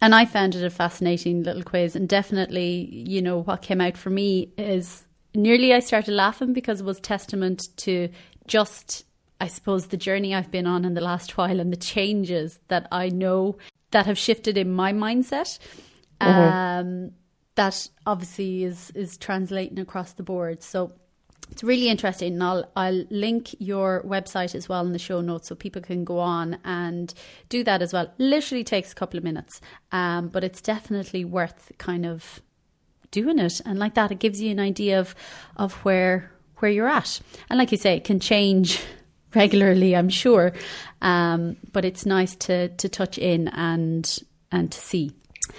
[0.03, 1.95] And I found it a fascinating little quiz.
[1.95, 6.81] And definitely, you know, what came out for me is nearly I started laughing because
[6.81, 8.09] it was testament to
[8.47, 9.05] just,
[9.40, 12.88] I suppose, the journey I've been on in the last while and the changes that
[12.92, 13.57] I know
[13.90, 15.59] that have shifted in my mindset.
[16.21, 16.40] Mm-hmm.
[16.40, 17.11] Um,
[17.55, 20.62] that obviously is is translating across the board.
[20.62, 20.92] So
[21.53, 25.49] it's really interesting and I'll, I'll link your website as well in the show notes
[25.49, 27.12] so people can go on and
[27.51, 29.61] do that as well literally takes a couple of minutes
[29.92, 32.40] um, but it's definitely worth kind of
[33.12, 33.61] doing it.
[33.64, 35.14] And like that it gives you an idea of
[35.57, 37.20] of where where you're at.
[37.48, 38.83] And like you say it can change
[39.35, 40.53] regularly i'm sure.
[41.01, 44.18] Um, but it's nice to to touch in and
[44.51, 45.12] and to see.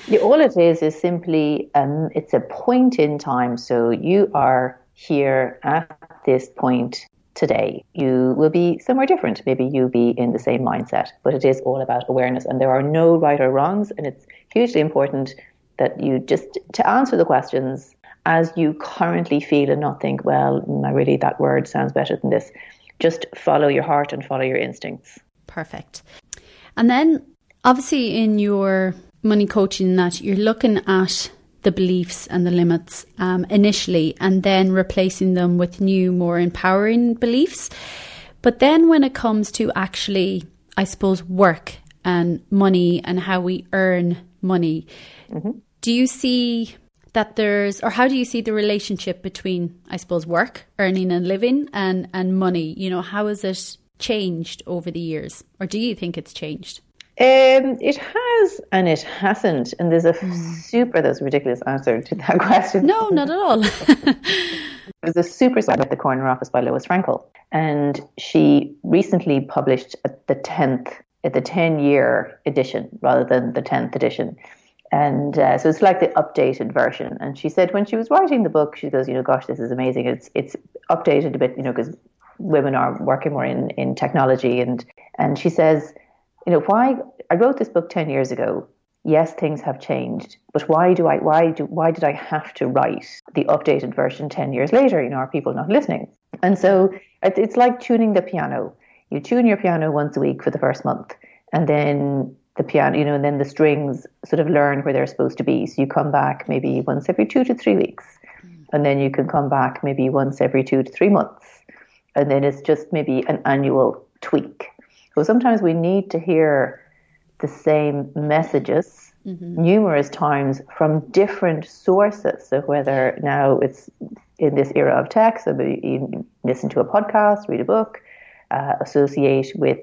[0.08, 3.58] Yeah, all it is is simply um, it's a point in time.
[3.58, 7.84] So you are here at this point today.
[7.94, 9.42] You will be somewhere different.
[9.46, 12.46] Maybe you'll be in the same mindset, but it is all about awareness.
[12.46, 13.92] And there are no right or wrongs.
[13.98, 15.34] And it's hugely important
[15.78, 20.62] that you just to answer the questions as you currently feel and not think, well,
[20.62, 22.52] really that word sounds better than this.
[23.00, 25.20] Just follow your heart and follow your instincts.
[25.48, 26.04] Perfect.
[26.78, 27.26] And then
[27.64, 31.32] obviously in your money coaching that you're looking at
[31.64, 37.14] the beliefs and the limits um, initially and then replacing them with new, more empowering
[37.14, 37.70] beliefs.
[38.42, 40.44] But then when it comes to actually,
[40.78, 44.88] I suppose, work and money and how we earn money,
[45.34, 45.52] mm-hmm.
[45.82, 46.76] do you see
[47.14, 51.28] that there's, or how do you see the relationship between, I suppose, work, earning and
[51.28, 52.74] living, and, and money?
[52.78, 55.44] You know, how has it changed over the years?
[55.60, 56.82] Or do you think it's changed?
[57.20, 60.34] Um, it has and it hasn't, and there's a mm.
[60.64, 62.88] super, there's a ridiculous answer to that question.
[62.88, 63.58] No, not at all.
[65.04, 69.96] there's a super side at the corner office by Lois Frankel, and she recently published
[70.26, 70.92] the tenth,
[71.22, 74.36] the ten year edition rather than the tenth edition.
[74.94, 77.18] And uh, so it's like the updated version.
[77.20, 79.60] And she said when she was writing the book, she goes, you know, gosh, this
[79.60, 80.06] is amazing.
[80.06, 80.56] It's it's
[80.92, 81.96] updated a bit, you know, because
[82.38, 84.60] women are working more in, in technology.
[84.60, 84.86] And
[85.18, 85.94] and she says
[86.46, 86.96] you know, why
[87.30, 88.68] I wrote this book 10 years ago.
[89.06, 92.68] Yes, things have changed, but why do I why do why did I have to
[92.68, 95.04] write the updated version 10 years later?
[95.04, 96.08] You know, are people not listening?
[96.42, 98.74] And so it's like tuning the piano.
[99.10, 101.16] You tune your piano once a week for the first month,
[101.52, 105.08] and then the piano, you know, and then the strings sort of learn where they're
[105.08, 105.66] supposed to be.
[105.66, 108.06] So you come back maybe once every two to three weeks,
[108.72, 111.46] and then you can come back maybe once every two to three months,
[112.16, 114.68] and then it's just maybe an annual tweak.
[115.16, 116.82] So sometimes we need to hear
[117.40, 119.62] the same messages mm-hmm.
[119.62, 122.48] numerous times from different sources.
[122.48, 123.90] So whether now it's
[124.40, 128.02] in this era of text, so you listen to a podcast, read a book,
[128.52, 129.80] uh, associate with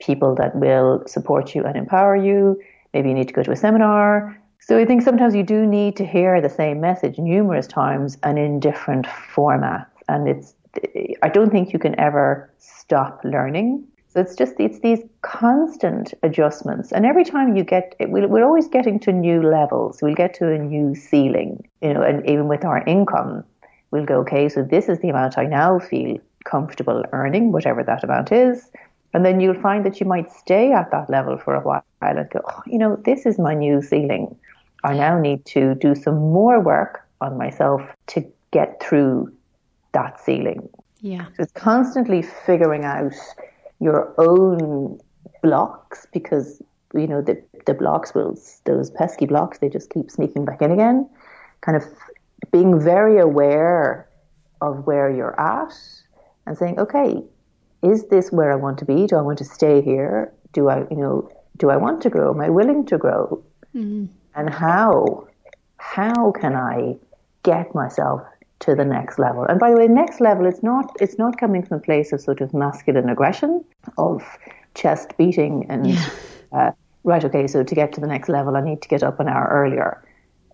[0.00, 2.60] people that will support you and empower you.
[2.92, 4.36] Maybe you need to go to a seminar.
[4.58, 8.38] So I think sometimes you do need to hear the same message numerous times and
[8.38, 9.86] in different formats.
[10.08, 10.54] And it's,
[11.22, 13.86] I don't think you can ever stop learning.
[14.12, 18.98] So it's just it's these constant adjustments, and every time you get, we're always getting
[19.00, 20.02] to new levels.
[20.02, 23.44] We'll get to a new ceiling, you know, and even with our income,
[23.92, 28.02] we'll go, okay, so this is the amount I now feel comfortable earning, whatever that
[28.02, 28.68] amount is,
[29.12, 32.28] and then you'll find that you might stay at that level for a while and
[32.30, 34.36] go, oh, you know, this is my new ceiling.
[34.84, 39.32] I now need to do some more work on myself to get through
[39.92, 40.68] that ceiling.
[41.00, 41.26] Yeah.
[41.36, 43.12] So it's constantly figuring out
[43.80, 45.00] your own
[45.42, 46.62] blocks because
[46.94, 50.70] you know the the blocks will those pesky blocks they just keep sneaking back in
[50.70, 51.08] again
[51.62, 51.84] kind of
[52.52, 54.08] being very aware
[54.60, 55.72] of where you're at
[56.46, 57.22] and saying okay
[57.82, 60.78] is this where i want to be do i want to stay here do i
[60.90, 63.42] you know do i want to grow am i willing to grow
[63.74, 64.06] mm-hmm.
[64.34, 65.26] and how
[65.76, 66.94] how can i
[67.42, 68.22] get myself
[68.60, 69.44] to the next level.
[69.44, 72.20] And by the way, next level, it's not it's not coming from a place of
[72.20, 73.64] sort of masculine aggression,
[73.98, 74.22] of
[74.74, 76.08] chest beating and yeah.
[76.52, 76.70] uh,
[77.02, 79.28] right, okay, so to get to the next level, I need to get up an
[79.28, 80.04] hour earlier.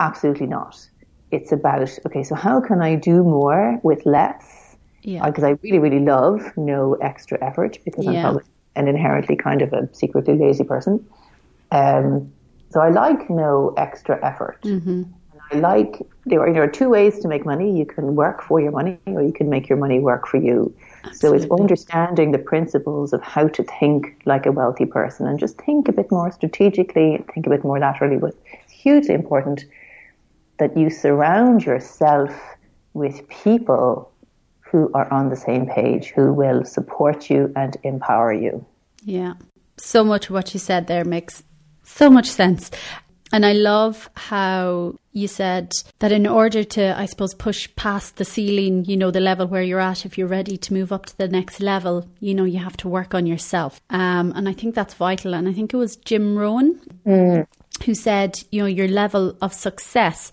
[0.01, 0.89] Absolutely not.
[1.33, 4.56] It's about okay, so how can I do more with less?
[5.07, 5.25] Yeah.
[5.25, 8.11] Because uh, I really, really love no extra effort because yeah.
[8.11, 8.43] I'm probably
[8.75, 11.07] an inherently kind of a secretly lazy person.
[11.71, 12.33] Um,
[12.71, 14.61] so I like no extra effort.
[14.63, 15.05] Mm-hmm.
[15.53, 17.79] I like there are, there are two ways to make money.
[17.79, 20.75] You can work for your money, or you can make your money work for you.
[21.05, 21.39] Absolutely.
[21.39, 25.57] So it's understanding the principles of how to think like a wealthy person, and just
[25.59, 28.17] think a bit more strategically, think a bit more laterally.
[28.17, 29.67] But it's hugely important
[30.59, 32.35] that you surround yourself
[32.95, 34.11] with people
[34.71, 38.65] who are on the same page, who will support you and empower you.
[39.05, 39.35] Yeah.
[39.77, 41.43] So much of what you said there makes
[41.85, 42.71] so much sense.
[43.33, 48.25] And I love how you said that in order to, I suppose, push past the
[48.25, 51.19] ceiling, you know, the level where you're at, if you're ready to move up to
[51.19, 53.81] the next level, you know, you have to work on yourself.
[53.91, 55.35] Um, and I think that's vital.
[55.35, 57.47] And I think it was Jim Rohn mm.
[57.85, 60.31] who said, you know, your level of success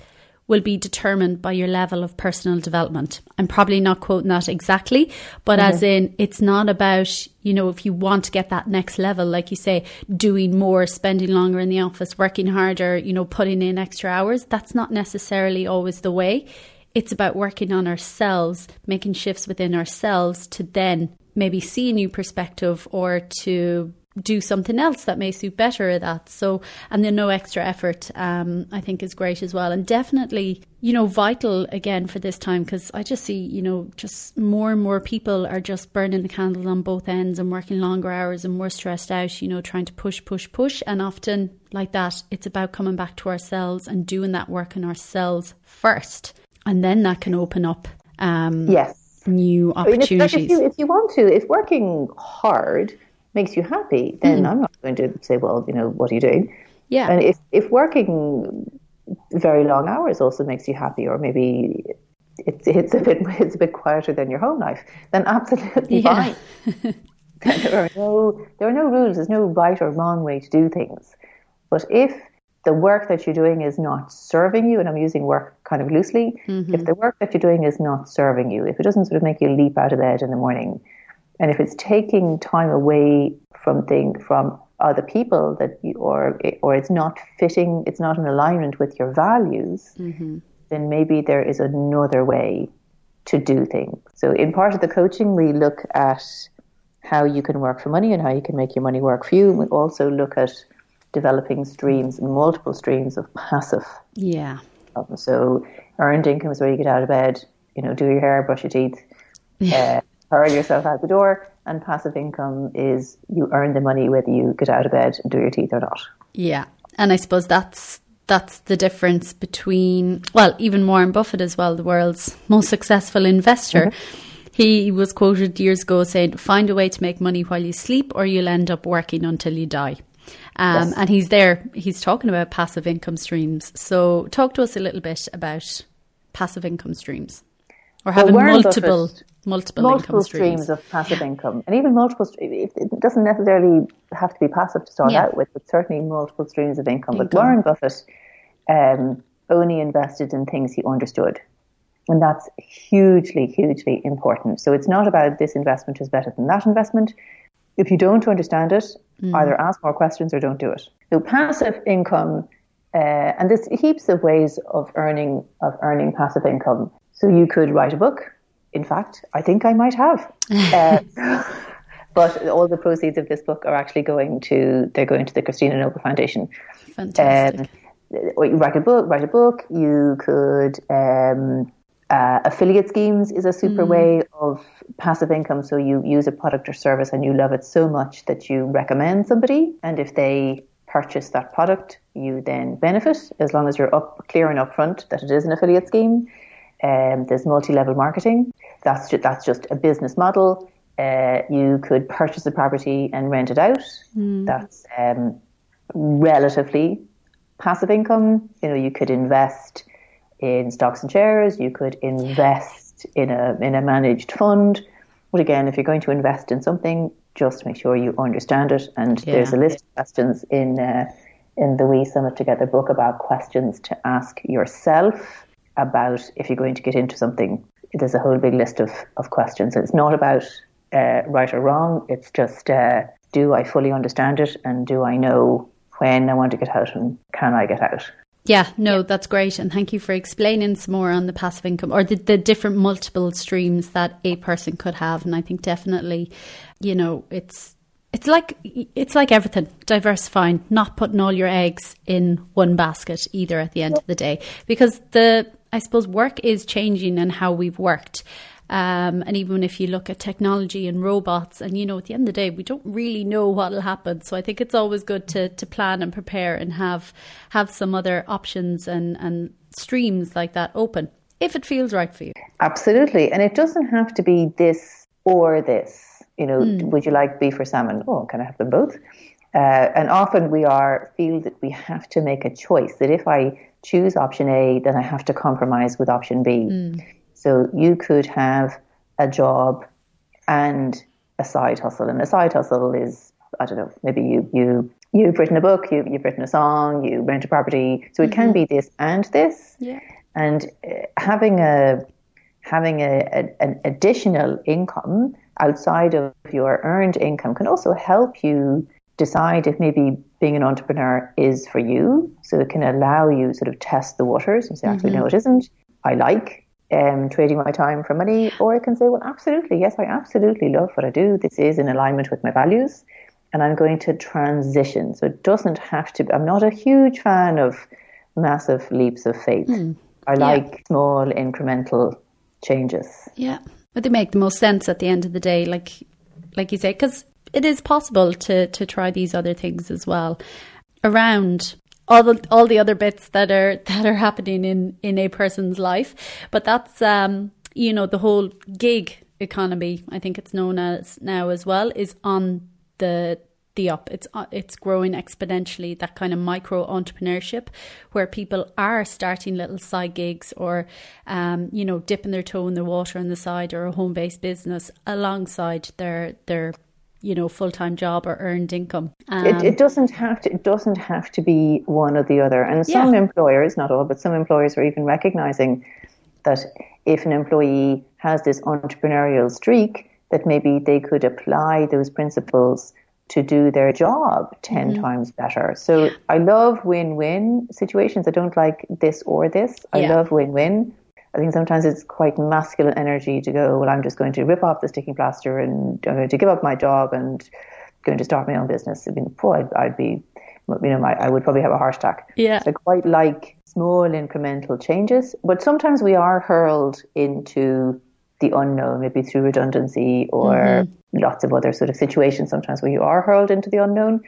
[0.47, 3.21] will be determined by your level of personal development.
[3.37, 5.11] I'm probably not quoting that exactly,
[5.45, 5.73] but mm-hmm.
[5.73, 9.25] as in, it's not about, you know, if you want to get that next level,
[9.25, 13.61] like you say, doing more, spending longer in the office, working harder, you know, putting
[13.61, 14.45] in extra hours.
[14.45, 16.47] That's not necessarily always the way.
[16.93, 22.09] It's about working on ourselves, making shifts within ourselves to then maybe see a new
[22.09, 26.29] perspective or to do something else that may suit better at that.
[26.29, 29.71] So, and then no extra effort, um, I think is great as well.
[29.71, 33.89] And definitely, you know, vital again for this time because I just see, you know,
[33.95, 37.79] just more and more people are just burning the candle on both ends and working
[37.79, 40.83] longer hours and more stressed out, you know, trying to push, push, push.
[40.85, 44.85] And often, like that, it's about coming back to ourselves and doing that work on
[44.85, 46.33] ourselves first.
[46.65, 47.87] And then that can open up.
[48.19, 48.99] Um, yes.
[49.25, 50.11] New opportunities.
[50.11, 52.93] I mean, like if, you, if you want to, if working hard
[53.33, 54.49] makes you happy, then mm.
[54.49, 56.55] I'm not going to say, well, you know, what are you doing?
[56.89, 57.09] Yeah.
[57.09, 58.79] And if, if working
[59.31, 61.83] very long hours also makes you happy, or maybe
[62.39, 66.33] it's, it's a bit it's a bit quieter than your home life, then absolutely yeah.
[66.33, 66.35] fine.
[67.41, 69.15] there are no there are no rules.
[69.15, 71.15] There's no right or wrong way to do things.
[71.69, 72.15] But if
[72.65, 75.91] the work that you're doing is not serving you, and I'm using work kind of
[75.91, 76.73] loosely, mm-hmm.
[76.73, 79.23] if the work that you're doing is not serving you, if it doesn't sort of
[79.23, 80.79] make you leap out of bed in the morning,
[81.43, 84.57] and if it's taking time away from thing from
[84.95, 89.11] the people that you, or or it's not fitting, it's not in alignment with your
[89.11, 90.37] values, mm-hmm.
[90.69, 92.69] then maybe there is another way
[93.25, 93.99] to do things.
[94.13, 96.23] So in part of the coaching, we look at
[97.01, 99.35] how you can work for money and how you can make your money work for
[99.35, 99.51] you.
[99.51, 100.51] We also look at
[101.11, 103.85] developing streams, and multiple streams of passive.
[104.13, 104.59] Yeah.
[104.95, 105.17] Income.
[105.17, 105.67] So
[105.99, 107.43] earned income is where you get out of bed,
[107.75, 108.95] you know, do your hair, brush your teeth,
[109.59, 109.99] yeah.
[109.99, 110.01] uh,
[110.33, 111.49] hurl yourself out the door.
[111.65, 115.31] And passive income is you earn the money whether you get out of bed and
[115.31, 116.01] do your teeth or not.
[116.33, 116.65] Yeah.
[116.97, 121.83] And I suppose that's that's the difference between well, even Warren Buffett as well, the
[121.83, 123.87] world's most successful investor.
[123.87, 127.73] Mm-hmm he was quoted years ago saying, Find a way to make money while you
[127.73, 129.97] sleep, or you'll end up working until you die.
[130.55, 130.93] Um, yes.
[130.95, 133.71] And he's there, he's talking about passive income streams.
[133.75, 135.81] So, talk to us a little bit about
[136.33, 137.43] passive income streams
[138.05, 139.07] or having well, multiple.
[139.07, 140.63] Buffett, multiple, multiple streams.
[140.63, 140.69] streams.
[140.69, 142.25] of passive income, and even multiple.
[142.25, 145.25] Streams it doesn't necessarily have to be passive to start yeah.
[145.25, 147.15] out with, but certainly multiple streams of income.
[147.15, 147.27] income.
[147.31, 148.03] But Warren Buffett
[148.69, 151.39] um, only invested in things he understood.
[152.09, 154.59] And that's hugely, hugely important.
[154.59, 157.13] So it's not about this investment is better than that investment.
[157.77, 158.85] If you don't understand it,
[159.21, 159.33] mm.
[159.33, 160.83] either ask more questions or don't do it.
[161.11, 162.47] So passive income,
[162.93, 162.97] uh,
[163.37, 166.91] and there's heaps of ways of earning of earning passive income.
[167.13, 168.21] So you could write a book.
[168.73, 170.31] In fact, I think I might have.
[170.73, 170.99] Uh,
[172.13, 175.41] but all the proceeds of this book are actually going to they're going to the
[175.41, 176.47] Christina Noble Foundation.
[176.95, 177.61] Fantastic.
[177.61, 177.67] Um,
[178.11, 179.07] you write a book.
[179.09, 179.65] Write a book.
[179.69, 181.71] You could um,
[182.09, 183.87] uh, affiliate schemes is a super mm.
[183.87, 184.63] way of
[184.97, 185.63] passive income.
[185.63, 188.65] So you use a product or service and you love it so much that you
[188.65, 189.73] recommend somebody.
[189.81, 194.49] And if they purchase that product, you then benefit as long as you're up clear
[194.51, 196.27] and upfront that it is an affiliate scheme.
[196.83, 198.53] Um, there's multi-level marketing.
[198.83, 200.69] That's just, that's just a business model.
[200.99, 203.79] Uh, you could purchase a property and rent it out.
[204.15, 204.45] Mm.
[204.45, 205.39] That's um,
[205.93, 207.01] relatively
[207.57, 208.49] passive income.
[208.61, 209.85] You know, you could invest
[210.39, 211.59] in stocks and shares.
[211.59, 214.81] You could invest in a in a managed fund.
[215.31, 218.89] But again, if you're going to invest in something, just make sure you understand it.
[218.97, 219.33] And yeah.
[219.33, 221.11] there's a list of questions in uh,
[221.57, 225.42] in the We Summit Together book about questions to ask yourself
[225.77, 227.63] about if you're going to get into something.
[227.93, 229.75] There's a whole big list of, of questions.
[229.75, 230.43] It's not about
[230.93, 232.05] uh, right or wrong.
[232.09, 236.51] It's just uh, do I fully understand it and do I know when I want
[236.51, 238.09] to get out and can I get out?
[238.45, 239.03] Yeah, no, yeah.
[239.03, 239.59] that's great.
[239.59, 242.75] And thank you for explaining some more on the passive income or the, the different
[242.75, 245.25] multiple streams that a person could have.
[245.25, 246.31] And I think definitely,
[246.79, 247.75] you know, it's
[248.11, 253.59] it's like it's like everything diversifying not putting all your eggs in one basket either
[253.59, 257.51] at the end of the day because the i suppose work is changing and how
[257.51, 258.23] we've worked
[258.69, 262.13] um, and even if you look at technology and robots, and you know, at the
[262.13, 264.21] end of the day, we don't really know what'll happen.
[264.21, 267.13] So I think it's always good to to plan and prepare and have
[267.49, 271.09] have some other options and and streams like that open
[271.39, 272.33] if it feels right for you.
[272.61, 276.23] Absolutely, and it doesn't have to be this or this.
[276.37, 276.83] You know, mm.
[276.85, 278.03] would you like beef or salmon?
[278.07, 278.95] Oh, can I have them both?
[279.53, 282.95] Uh, and often we are feel that we have to make a choice.
[282.95, 286.51] That if I choose option A, then I have to compromise with option B.
[286.51, 287.05] Mm.
[287.33, 288.79] So you could have
[289.19, 289.85] a job
[290.47, 291.03] and
[291.39, 295.37] a side hustle, and a side hustle is I don't know, maybe you you you've
[295.37, 298.41] written a book, you, you've written a song, you rent a property, so it mm-hmm.
[298.41, 299.75] can be this and this.
[299.79, 299.99] Yeah.
[300.35, 302.01] And uh, having a
[302.61, 308.87] having a, a, an additional income outside of your earned income can also help you
[309.17, 312.35] decide if maybe being an entrepreneur is for you.
[312.43, 315.19] So it can allow you sort of test the waters and say, actually, mm-hmm.
[315.19, 315.69] no, it isn't.
[316.03, 319.95] I like um, trading my time for money, or I can say, well, absolutely, yes,
[319.97, 321.37] I absolutely love what I do.
[321.37, 323.03] This is in alignment with my values,
[323.51, 325.15] and I'm going to transition.
[325.15, 326.27] So it doesn't have to.
[326.33, 327.87] I'm not a huge fan of
[328.35, 329.67] massive leaps of faith.
[329.67, 329.95] Mm.
[330.27, 330.77] I like yeah.
[330.87, 332.15] small incremental
[332.63, 333.07] changes.
[333.35, 333.59] Yeah,
[333.93, 335.91] but they make the most sense at the end of the day, like
[336.55, 340.39] like you say, because it is possible to to try these other things as well
[341.03, 341.75] around
[342.07, 345.79] all the all the other bits that are that are happening in in a person's
[345.79, 346.15] life.
[346.51, 351.49] But that's um you know the whole gig economy i think it's known as now
[351.49, 352.61] as well is on
[352.99, 353.37] the
[353.75, 354.09] the up.
[354.11, 357.67] It's uh, it's growing exponentially that kind of micro entrepreneurship
[358.11, 360.87] where people are starting little side gigs or
[361.27, 364.13] um, you know dipping their toe in the water on the side or a home
[364.13, 366.73] based business alongside their their
[367.23, 369.11] you know full time job or earned income.
[369.29, 370.53] Um, it, it, doesn't have to.
[370.53, 372.61] It doesn't have to be one or the other.
[372.61, 373.19] And some yeah.
[373.19, 375.83] employers, not all, but some employers are even recognizing
[376.43, 376.59] that
[377.05, 382.93] if an employee has this entrepreneurial streak, that maybe they could apply those principles
[383.29, 385.01] to do their job 10 mm-hmm.
[385.01, 385.73] times better.
[385.77, 388.27] So I love win win situations.
[388.27, 389.85] I don't like this or this.
[389.93, 390.15] I yeah.
[390.15, 390.93] love win win.
[391.35, 394.63] I think sometimes it's quite masculine energy to go, well, I'm just going to rip
[394.63, 397.47] off the sticking plaster and I'm going to give up my job and
[398.03, 399.07] going to start my own business.
[399.07, 400.21] I mean, boy, I'd, I'd be,
[400.67, 402.31] you know, my, I would probably have a heart attack.
[402.35, 402.59] Yeah.
[402.59, 407.99] So I quite like small incremental changes, but sometimes we are hurled into
[408.39, 411.17] the unknown, maybe through redundancy or mm-hmm.
[411.17, 414.19] lots of other sort of situations sometimes where you are hurled into the unknown.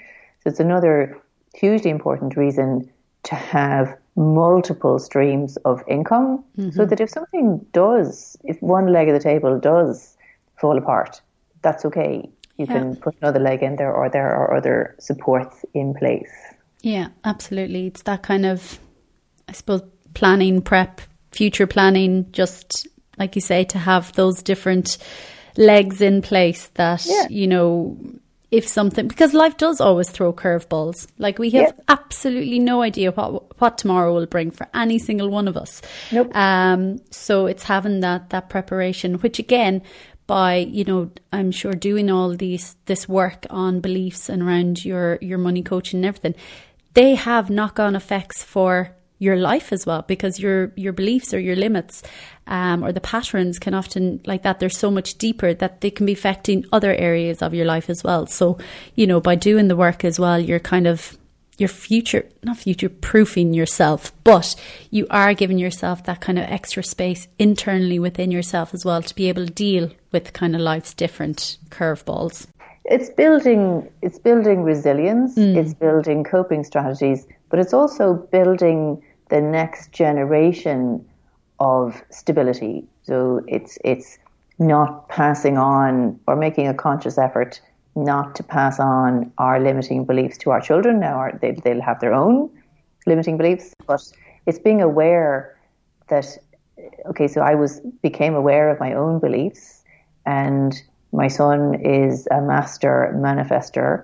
[0.43, 1.21] So it's another
[1.53, 2.89] hugely important reason
[3.23, 6.71] to have multiple streams of income mm-hmm.
[6.71, 10.15] so that if something does, if one leg of the table does
[10.59, 11.21] fall apart,
[11.61, 12.29] that's okay.
[12.57, 12.73] You yeah.
[12.73, 16.31] can put another leg in there or there are other supports in place.
[16.81, 17.87] Yeah, absolutely.
[17.87, 18.79] It's that kind of,
[19.49, 19.81] I suppose,
[20.13, 21.01] planning, prep,
[21.31, 22.87] future planning, just
[23.17, 24.97] like you say, to have those different
[25.57, 27.27] legs in place that, yeah.
[27.29, 27.97] you know,
[28.55, 31.07] if something because life does always throw curveballs.
[31.17, 35.49] Like we have absolutely no idea what what tomorrow will bring for any single one
[35.49, 35.81] of us.
[36.11, 36.33] Nope.
[36.33, 39.81] Um, so it's having that that preparation, which again,
[40.25, 45.19] by you know, I'm sure doing all these this work on beliefs and around your
[45.21, 46.35] your money coaching and everything,
[46.93, 51.39] they have knock on effects for your life as well because your your beliefs or
[51.39, 52.03] your limits
[52.47, 56.05] um, or the patterns can often like that they're so much deeper that they can
[56.05, 58.27] be affecting other areas of your life as well.
[58.27, 58.57] So
[58.95, 61.17] you know by doing the work as well you're kind of
[61.57, 64.55] your future not future proofing yourself but
[64.91, 69.15] you are giving yourself that kind of extra space internally within yourself as well to
[69.15, 72.47] be able to deal with kind of life's different curveballs.
[72.83, 75.35] It's building it's building resilience.
[75.35, 75.55] Mm.
[75.55, 77.25] it's building coping strategies
[77.55, 81.05] but it's also building the next generation
[81.61, 82.83] of stability.
[83.03, 84.19] So it's it's
[84.59, 87.61] not passing on or making a conscious effort
[87.95, 90.99] not to pass on our limiting beliefs to our children.
[90.99, 92.49] Now they, they'll have their own
[93.05, 94.01] limiting beliefs, but
[94.47, 95.57] it's being aware
[96.09, 96.37] that
[97.05, 99.81] okay, so I was became aware of my own beliefs,
[100.25, 100.75] and
[101.13, 104.03] my son is a master manifester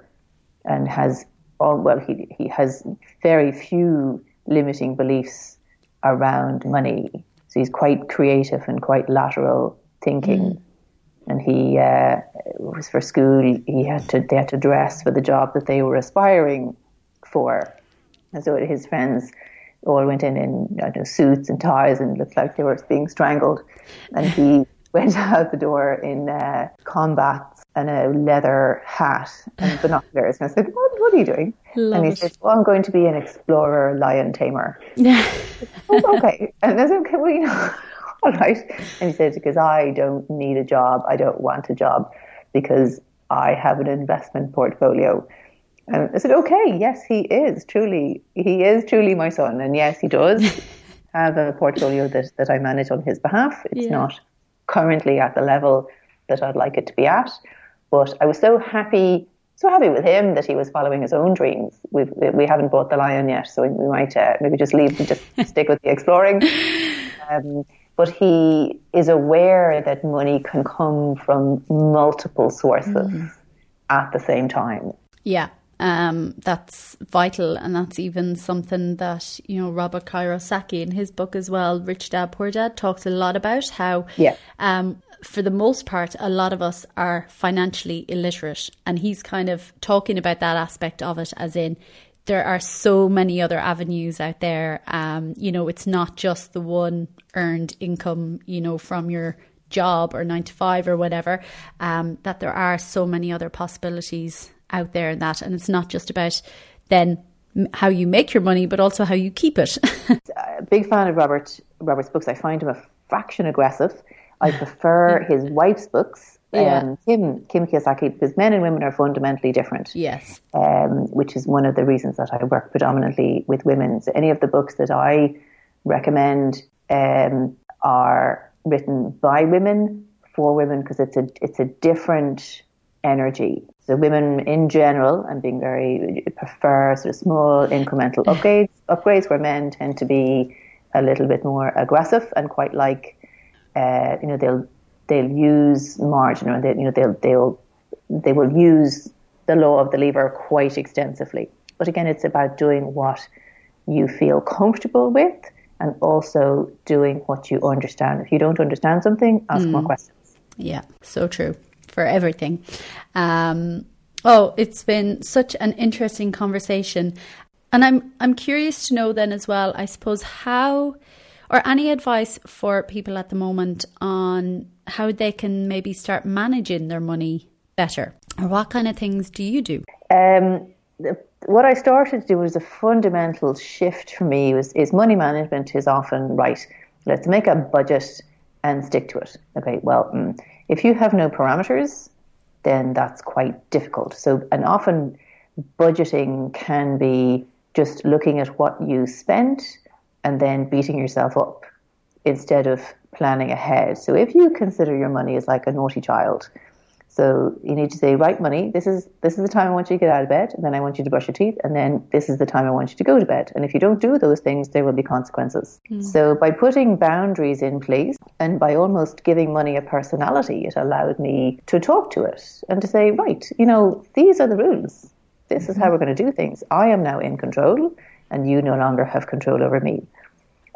[0.64, 1.26] and has
[1.62, 2.84] all well he he has
[3.22, 5.58] very few limiting beliefs
[6.04, 7.10] around money.
[7.48, 10.42] So he's quite creative and quite lateral thinking.
[10.42, 10.62] Mm.
[11.28, 12.22] And he uh,
[12.58, 13.42] was for school.
[13.68, 16.76] He had to they had to dress for the job that they were aspiring
[17.26, 17.74] for,
[18.34, 19.32] and so his friends
[19.86, 23.62] all went in in know, suits and ties and looked like they were being strangled.
[24.16, 27.42] And he went out the door in uh, combat
[27.76, 30.38] and a leather hat and binoculars.
[30.40, 31.54] And I said, what, what are you doing?
[31.76, 32.18] Love and he it.
[32.18, 34.80] said, well, I'm going to be an explorer lion tamer.
[35.00, 36.54] oh, okay.
[36.62, 37.74] And I said, okay, well, you know,
[38.24, 38.58] all right.
[39.00, 41.04] And he said, because I don't need a job.
[41.08, 42.12] I don't want a job
[42.54, 43.00] because
[43.30, 45.26] I have an investment portfolio.
[45.88, 49.62] And I said, okay, yes, he is truly, he is truly my son.
[49.62, 50.62] And yes, he does
[51.14, 53.66] have a portfolio that, that I manage on his behalf.
[53.72, 53.92] It's yeah.
[53.92, 54.20] not
[54.68, 55.88] currently at the level
[56.28, 57.32] that I'd like it to be at
[57.92, 61.34] but I was so happy, so happy with him that he was following his own
[61.34, 61.80] dreams.
[61.92, 65.08] We've, we haven't bought the lion yet, so we might uh, maybe just leave and
[65.08, 66.42] just stick with the exploring.
[67.30, 67.66] Um,
[67.98, 73.32] but he is aware that money can come from multiple sources mm.
[73.90, 74.94] at the same time.
[75.24, 75.50] Yeah.
[75.82, 81.36] Um, that's vital, and that's even something that you know Robert Kiyosaki in his book
[81.36, 84.36] as well, Rich Dad Poor Dad, talks a lot about how yeah.
[84.60, 88.70] um, for the most part, a lot of us are financially illiterate.
[88.86, 91.78] And he's kind of talking about that aspect of it, as in,
[92.26, 94.82] there are so many other avenues out there.
[94.88, 99.38] Um, you know, it's not just the one earned income, you know, from your
[99.70, 101.42] job or nine to five or whatever,
[101.80, 105.42] um, that there are so many other possibilities out there in that.
[105.42, 106.42] And it's not just about
[106.90, 107.24] then
[107.74, 109.78] how you make your money, but also how you keep it.
[110.10, 112.28] a big fan of Robert Robert's books.
[112.28, 114.02] I find him a fraction aggressive.
[114.42, 116.80] I prefer his wife's books, yeah.
[116.80, 119.92] um, Kim Kim Kiyosaki, because men and women are fundamentally different.
[119.96, 124.02] Yes, um, which is one of the reasons that I work predominantly with women.
[124.02, 125.36] So any of the books that I
[125.86, 132.64] recommend um, are written by women for women because it's a it's a different
[133.04, 133.64] energy.
[133.88, 139.40] So women in general, I'm being very prefer sort of small incremental upgrades upgrades where
[139.40, 140.56] men tend to be
[140.94, 143.18] a little bit more aggressive and quite like
[143.76, 144.68] uh, you know, they'll
[145.08, 147.62] they'll use margin or they, you know they'll they'll
[148.10, 149.10] they will use
[149.48, 151.50] the law of the lever quite extensively.
[151.78, 153.28] But again, it's about doing what
[153.88, 155.36] you feel comfortable with
[155.80, 158.22] and also doing what you understand.
[158.22, 159.72] If you don't understand something, ask mm.
[159.72, 160.38] more questions.
[160.58, 161.56] Yeah, so true
[161.88, 162.64] for everything.
[163.16, 163.86] Um,
[164.24, 167.14] Oh, it's been such an interesting conversation.
[167.74, 170.96] And I'm I'm curious to know then as well, I suppose how
[171.52, 176.88] or any advice for people at the moment on how they can maybe start managing
[176.88, 178.16] their money better?
[178.40, 179.84] Or what kind of things do you do?
[180.10, 180.66] Um,
[181.46, 185.76] what I started to do was a fundamental shift for me was is money management
[185.76, 186.66] is often right.
[187.06, 188.22] Let's make a budget
[188.64, 189.36] and stick to it.
[189.58, 190.40] Okay, well, mm,
[190.70, 192.10] if you have no parameters,
[192.64, 194.14] then that's quite difficult.
[194.14, 195.18] So, and often
[195.80, 199.64] budgeting can be just looking at what you spent
[200.24, 201.66] and then beating yourself up
[202.26, 202.82] instead of
[203.16, 203.98] planning ahead.
[203.98, 206.50] So, if you consider your money as like a naughty child,
[207.12, 209.90] so you need to say, right, money, this is this is the time I want
[209.90, 211.58] you to get out of bed, and then I want you to brush your teeth,
[211.62, 213.52] and then this is the time I want you to go to bed.
[213.54, 215.82] And if you don't do those things, there will be consequences.
[215.92, 216.02] Mm.
[216.02, 221.20] So by putting boundaries in place and by almost giving money a personality, it allowed
[221.20, 225.10] me to talk to it and to say, right, you know, these are the rules.
[225.50, 226.64] This is how we're going to do things.
[226.72, 227.94] I am now in control,
[228.32, 230.02] and you no longer have control over me.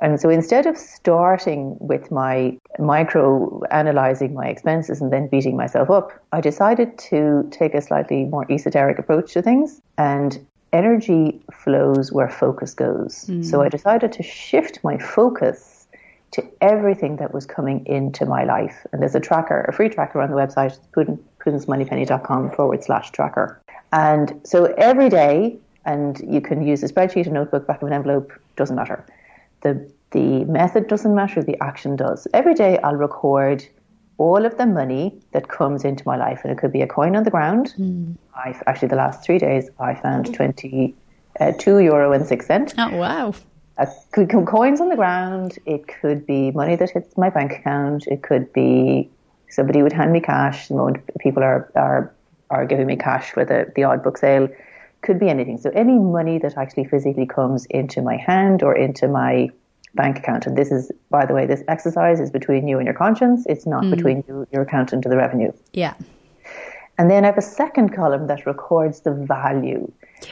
[0.01, 5.89] And so instead of starting with my micro analyzing my expenses and then beating myself
[5.89, 9.82] up, I decided to take a slightly more esoteric approach to things.
[9.97, 13.26] And energy flows where focus goes.
[13.26, 13.45] Mm.
[13.45, 15.88] So I decided to shift my focus
[16.32, 18.86] to everything that was coming into my life.
[18.91, 20.78] And there's a tracker, a free tracker on the website,
[21.39, 23.62] prudencemoneypenny.com forward slash tracker.
[23.93, 27.94] And so every day, and you can use a spreadsheet, a notebook, back of an
[27.94, 29.06] envelope, doesn't matter
[29.66, 32.28] the the method doesn't matter, the action does.
[32.34, 33.66] Every day I'll record
[34.18, 37.18] all of the money that comes into my life, and it could be a coin
[37.18, 37.74] on the ground.
[37.78, 38.16] Mm.
[38.34, 40.96] I actually the last three days I found twenty
[41.40, 42.76] uh, two euro and six cent.
[42.78, 43.34] Oh wow!
[43.78, 45.58] Uh, could come coins on the ground.
[45.66, 48.08] It could be money that hits my bank account.
[48.08, 49.10] It could be
[49.50, 50.68] somebody would hand me cash.
[50.68, 52.14] The moment people are are
[52.52, 54.48] are giving me cash for the the odd book sale
[55.06, 55.58] could be anything.
[55.58, 59.49] So any money that actually physically comes into my hand or into my
[59.93, 60.45] bank account.
[60.45, 63.45] And this is, by the way, this exercise is between you and your conscience.
[63.47, 63.91] It's not mm.
[63.91, 65.51] between you, your accountant and the revenue.
[65.74, 65.93] Yeah.
[66.97, 69.91] And then I have a second column that records the value
[70.22, 70.30] yeah.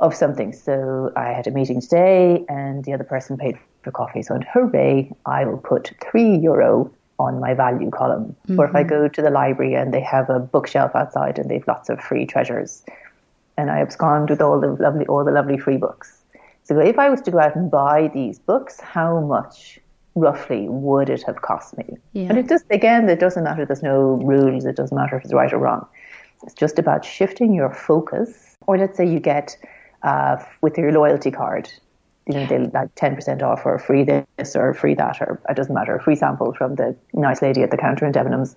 [0.00, 0.52] of something.
[0.52, 4.22] So I had a meeting today and the other person paid for coffee.
[4.22, 8.36] So hooray, I will put three euro on my value column.
[8.48, 8.60] Mm-hmm.
[8.60, 8.88] Or if I mm-hmm.
[8.88, 12.26] go to the library and they have a bookshelf outside and they've lots of free
[12.26, 12.82] treasures
[13.56, 16.22] and I abscond with all the lovely, all the lovely free books.
[16.62, 19.78] So if I was to go out and buy these books, how much
[20.14, 21.96] roughly would it have cost me?
[22.12, 22.28] Yeah.
[22.30, 23.66] And it just, again, it doesn't matter.
[23.66, 24.64] There's no rules.
[24.64, 25.86] It doesn't matter if it's right or wrong.
[26.42, 28.56] It's just about shifting your focus.
[28.66, 29.56] Or let's say you get
[30.02, 31.70] uh, with your loyalty card,
[32.26, 35.74] you know, they like 10% off or free this or free that, or it doesn't
[35.74, 38.56] matter, a free sample from the nice lady at the counter in Debenhams.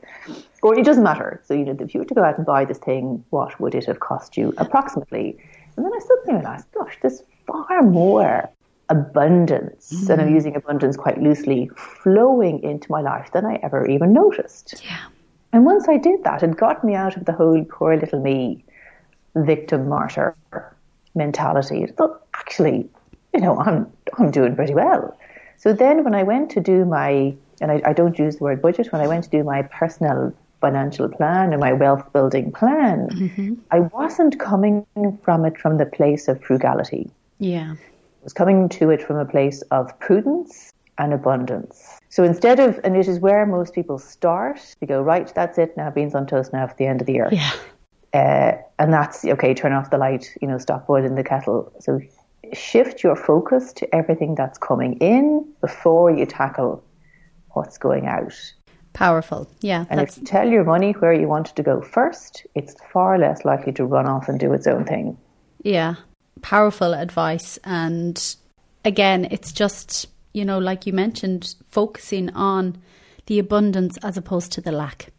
[0.64, 1.42] Or it doesn't matter.
[1.46, 3.76] So, you know, if you were to go out and buy this thing, what would
[3.76, 5.38] it have cost you approximately?
[5.76, 8.50] And then I suddenly realized, gosh, there's far more
[8.90, 10.10] abundance, mm.
[10.10, 14.82] and I'm using abundance quite loosely, flowing into my life than I ever even noticed.
[14.84, 15.08] Yeah.
[15.54, 18.64] And once I did that, it got me out of the whole poor little me,
[19.36, 20.36] victim martyr
[21.16, 21.84] mentality.
[21.84, 22.90] I thought, actually,
[23.34, 25.18] you know, I'm I'm doing pretty well.
[25.58, 28.62] So then when I went to do my and I, I don't use the word
[28.62, 33.10] budget, when I went to do my personal financial plan and my wealth building plan,
[33.10, 33.54] mm-hmm.
[33.72, 34.86] I wasn't coming
[35.24, 37.10] from it from the place of frugality.
[37.40, 37.74] Yeah.
[37.74, 42.00] I was coming to it from a place of prudence and abundance.
[42.10, 45.78] So instead of, and it is where most people start, they go, right, that's it
[45.78, 47.30] now, beans on toast now for the end of the year.
[47.32, 47.52] Yeah.
[48.14, 51.72] Uh, and that's, okay, turn off the light, you know, stop boiling the kettle.
[51.80, 52.02] So
[52.54, 56.84] shift your focus to everything that's coming in before you tackle
[57.50, 58.34] what's going out.
[58.94, 59.86] Powerful, yeah.
[59.90, 63.18] And if you tell your money where you want it to go first, it's far
[63.20, 65.18] less likely to run off and do its own thing.
[65.64, 65.96] Yeah,
[66.42, 67.60] powerful advice.
[67.64, 68.36] And
[68.84, 72.82] again, it's just, you know, like you mentioned, focusing on
[73.28, 75.10] the abundance as opposed to the lack.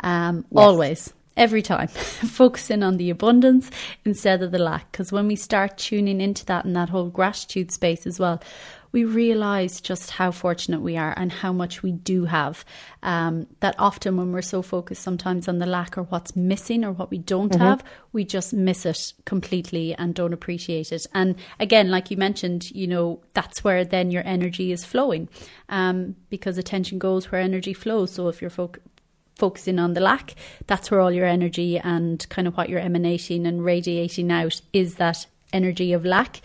[0.00, 0.62] Um, yes.
[0.62, 3.70] Always every time, focusing on the abundance
[4.04, 4.90] instead of the lack.
[4.92, 8.42] Because when we start tuning into that and that whole gratitude space as well,
[8.90, 12.64] we realize just how fortunate we are and how much we do have.
[13.02, 16.92] Um, that often, when we're so focused sometimes on the lack or what's missing or
[16.92, 17.62] what we don't mm-hmm.
[17.62, 21.06] have, we just miss it completely and don't appreciate it.
[21.14, 25.28] And again, like you mentioned, you know, that's where then your energy is flowing
[25.68, 28.12] um, because attention goes where energy flows.
[28.12, 28.86] So if you're focused
[29.38, 30.34] focusing on the lack,
[30.66, 34.96] that's where all your energy and kind of what you're emanating and radiating out is
[34.96, 36.40] that energy of lack.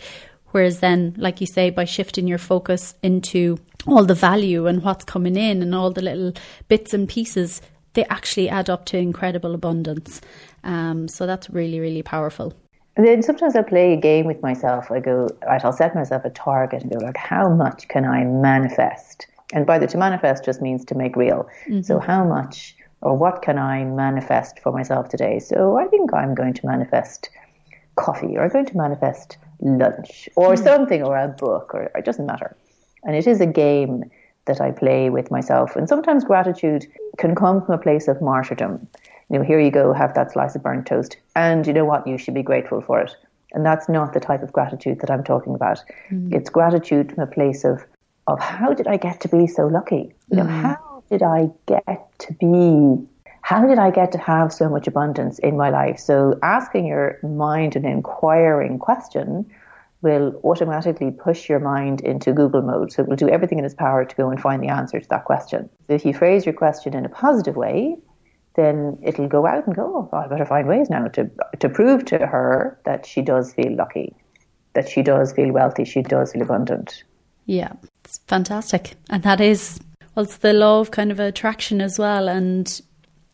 [0.52, 5.04] Whereas then, like you say, by shifting your focus into all the value and what's
[5.04, 6.32] coming in and all the little
[6.68, 7.60] bits and pieces,
[7.94, 10.20] they actually add up to incredible abundance.
[10.62, 12.54] Um, so that's really, really powerful.
[12.96, 14.90] And then sometimes I play a game with myself.
[14.92, 18.22] I go, right, I'll set myself a target and go, like, how much can I
[18.24, 19.26] manifest?
[19.52, 21.48] And by the to manifest just means to make real.
[21.68, 21.82] Mm-hmm.
[21.82, 25.38] So how much or what can I manifest for myself today?
[25.38, 27.30] So I think I'm going to manifest
[27.96, 30.64] coffee or I'm going to manifest lunch or mm-hmm.
[30.64, 32.56] something or a book or it doesn't matter.
[33.04, 34.10] And it is a game
[34.46, 35.76] that I play with myself.
[35.76, 36.86] And sometimes gratitude
[37.18, 38.88] can come from a place of martyrdom
[39.30, 41.16] you know, here you go, have that slice of burnt toast.
[41.34, 42.06] And you know what?
[42.06, 43.16] You should be grateful for it.
[43.52, 45.82] And that's not the type of gratitude that I'm talking about.
[46.10, 46.32] Mm.
[46.32, 47.84] It's gratitude from a place of,
[48.26, 50.12] of how did I get to be so lucky?
[50.30, 50.62] You know, mm.
[50.62, 53.06] how did I get to be,
[53.42, 55.98] how did I get to have so much abundance in my life?
[55.98, 59.50] So asking your mind an inquiring question
[60.02, 62.92] will automatically push your mind into Google mode.
[62.92, 65.08] So it will do everything in its power to go and find the answer to
[65.08, 65.70] that question.
[65.86, 67.96] So if you phrase your question in a positive way,
[68.54, 72.04] then it'll go out and go, oh, I better find ways now to, to prove
[72.06, 74.14] to her that she does feel lucky,
[74.74, 77.02] that she does feel wealthy, she does feel abundant.
[77.46, 77.72] Yeah,
[78.04, 78.94] it's fantastic.
[79.10, 79.80] And that is,
[80.14, 82.28] well, it's the law of kind of attraction as well.
[82.28, 82.80] And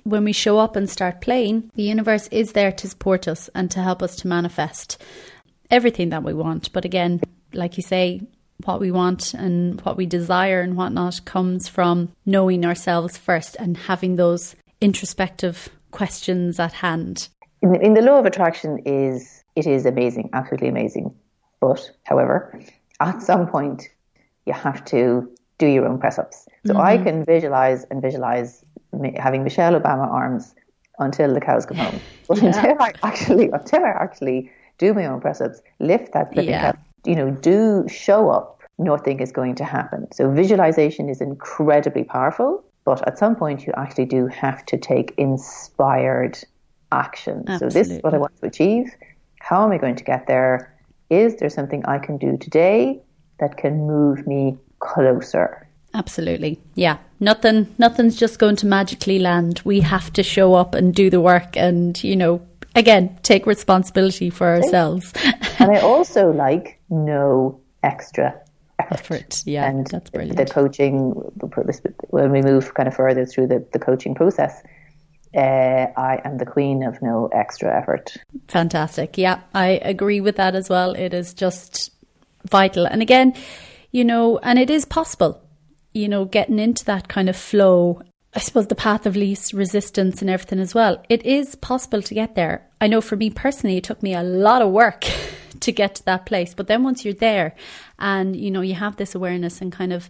[0.05, 3.71] when we show up and start playing, the universe is there to support us and
[3.71, 5.03] to help us to manifest
[5.71, 6.73] everything that we want.
[6.73, 7.21] But again,
[7.53, 8.23] like you say,
[8.65, 13.77] what we want and what we desire and whatnot comes from knowing ourselves first and
[13.77, 17.29] having those introspective questions at hand?
[17.63, 21.15] In, in the law of attraction is it is amazing, absolutely amazing.
[21.61, 22.59] But however,
[23.01, 23.89] at some point
[24.47, 26.49] you have to do your own press ups.
[26.67, 26.91] So mm-hmm.
[26.91, 28.65] I can visualize and visualize
[29.17, 30.55] having Michelle Obama arms
[30.99, 32.01] until the cows come home.
[32.27, 32.49] But yeah.
[32.57, 36.73] until I actually until I actually do my own press ups, lift that flipping yeah.
[37.05, 40.11] you know, do show up, nothing is going to happen.
[40.13, 42.65] So visualization is incredibly powerful.
[42.87, 46.39] But at some point, you actually do have to take inspired
[46.93, 47.45] action.
[47.47, 47.71] Absolutely.
[47.71, 48.87] So, this is what I want to achieve.
[49.41, 50.75] How am I going to get there?
[51.11, 53.01] Is there something I can do today
[53.39, 55.67] that can move me closer?
[55.95, 56.61] Absolutely.
[56.75, 56.99] Yeah.
[57.19, 59.61] Nothing nothing's just going to magically land.
[59.65, 62.41] We have to show up and do the work and, you know,
[62.75, 65.13] again, take responsibility for ourselves.
[65.59, 68.41] and I also like no extra
[68.79, 69.43] effort.
[69.47, 70.37] Yeah, and that's brilliant.
[70.37, 71.11] The coaching,
[72.09, 74.63] when we move kind of further through the, the coaching process,
[75.35, 78.17] uh, I am the queen of no extra effort.
[78.49, 79.19] Fantastic.
[79.19, 80.93] Yeah, I agree with that as well.
[80.93, 81.91] It is just
[82.49, 82.87] vital.
[82.87, 83.35] And again,
[83.91, 85.43] you know, and it is possible,
[85.93, 88.03] you know, getting into that kind of flow.
[88.35, 91.03] I suppose the path of least resistance and everything as well.
[91.09, 92.69] It is possible to get there.
[92.81, 95.05] I know for me personally, it took me a lot of work
[95.61, 96.55] to get to that place.
[96.55, 97.57] But then once you're there
[97.99, 100.09] and, you know, you have this awareness and kind of,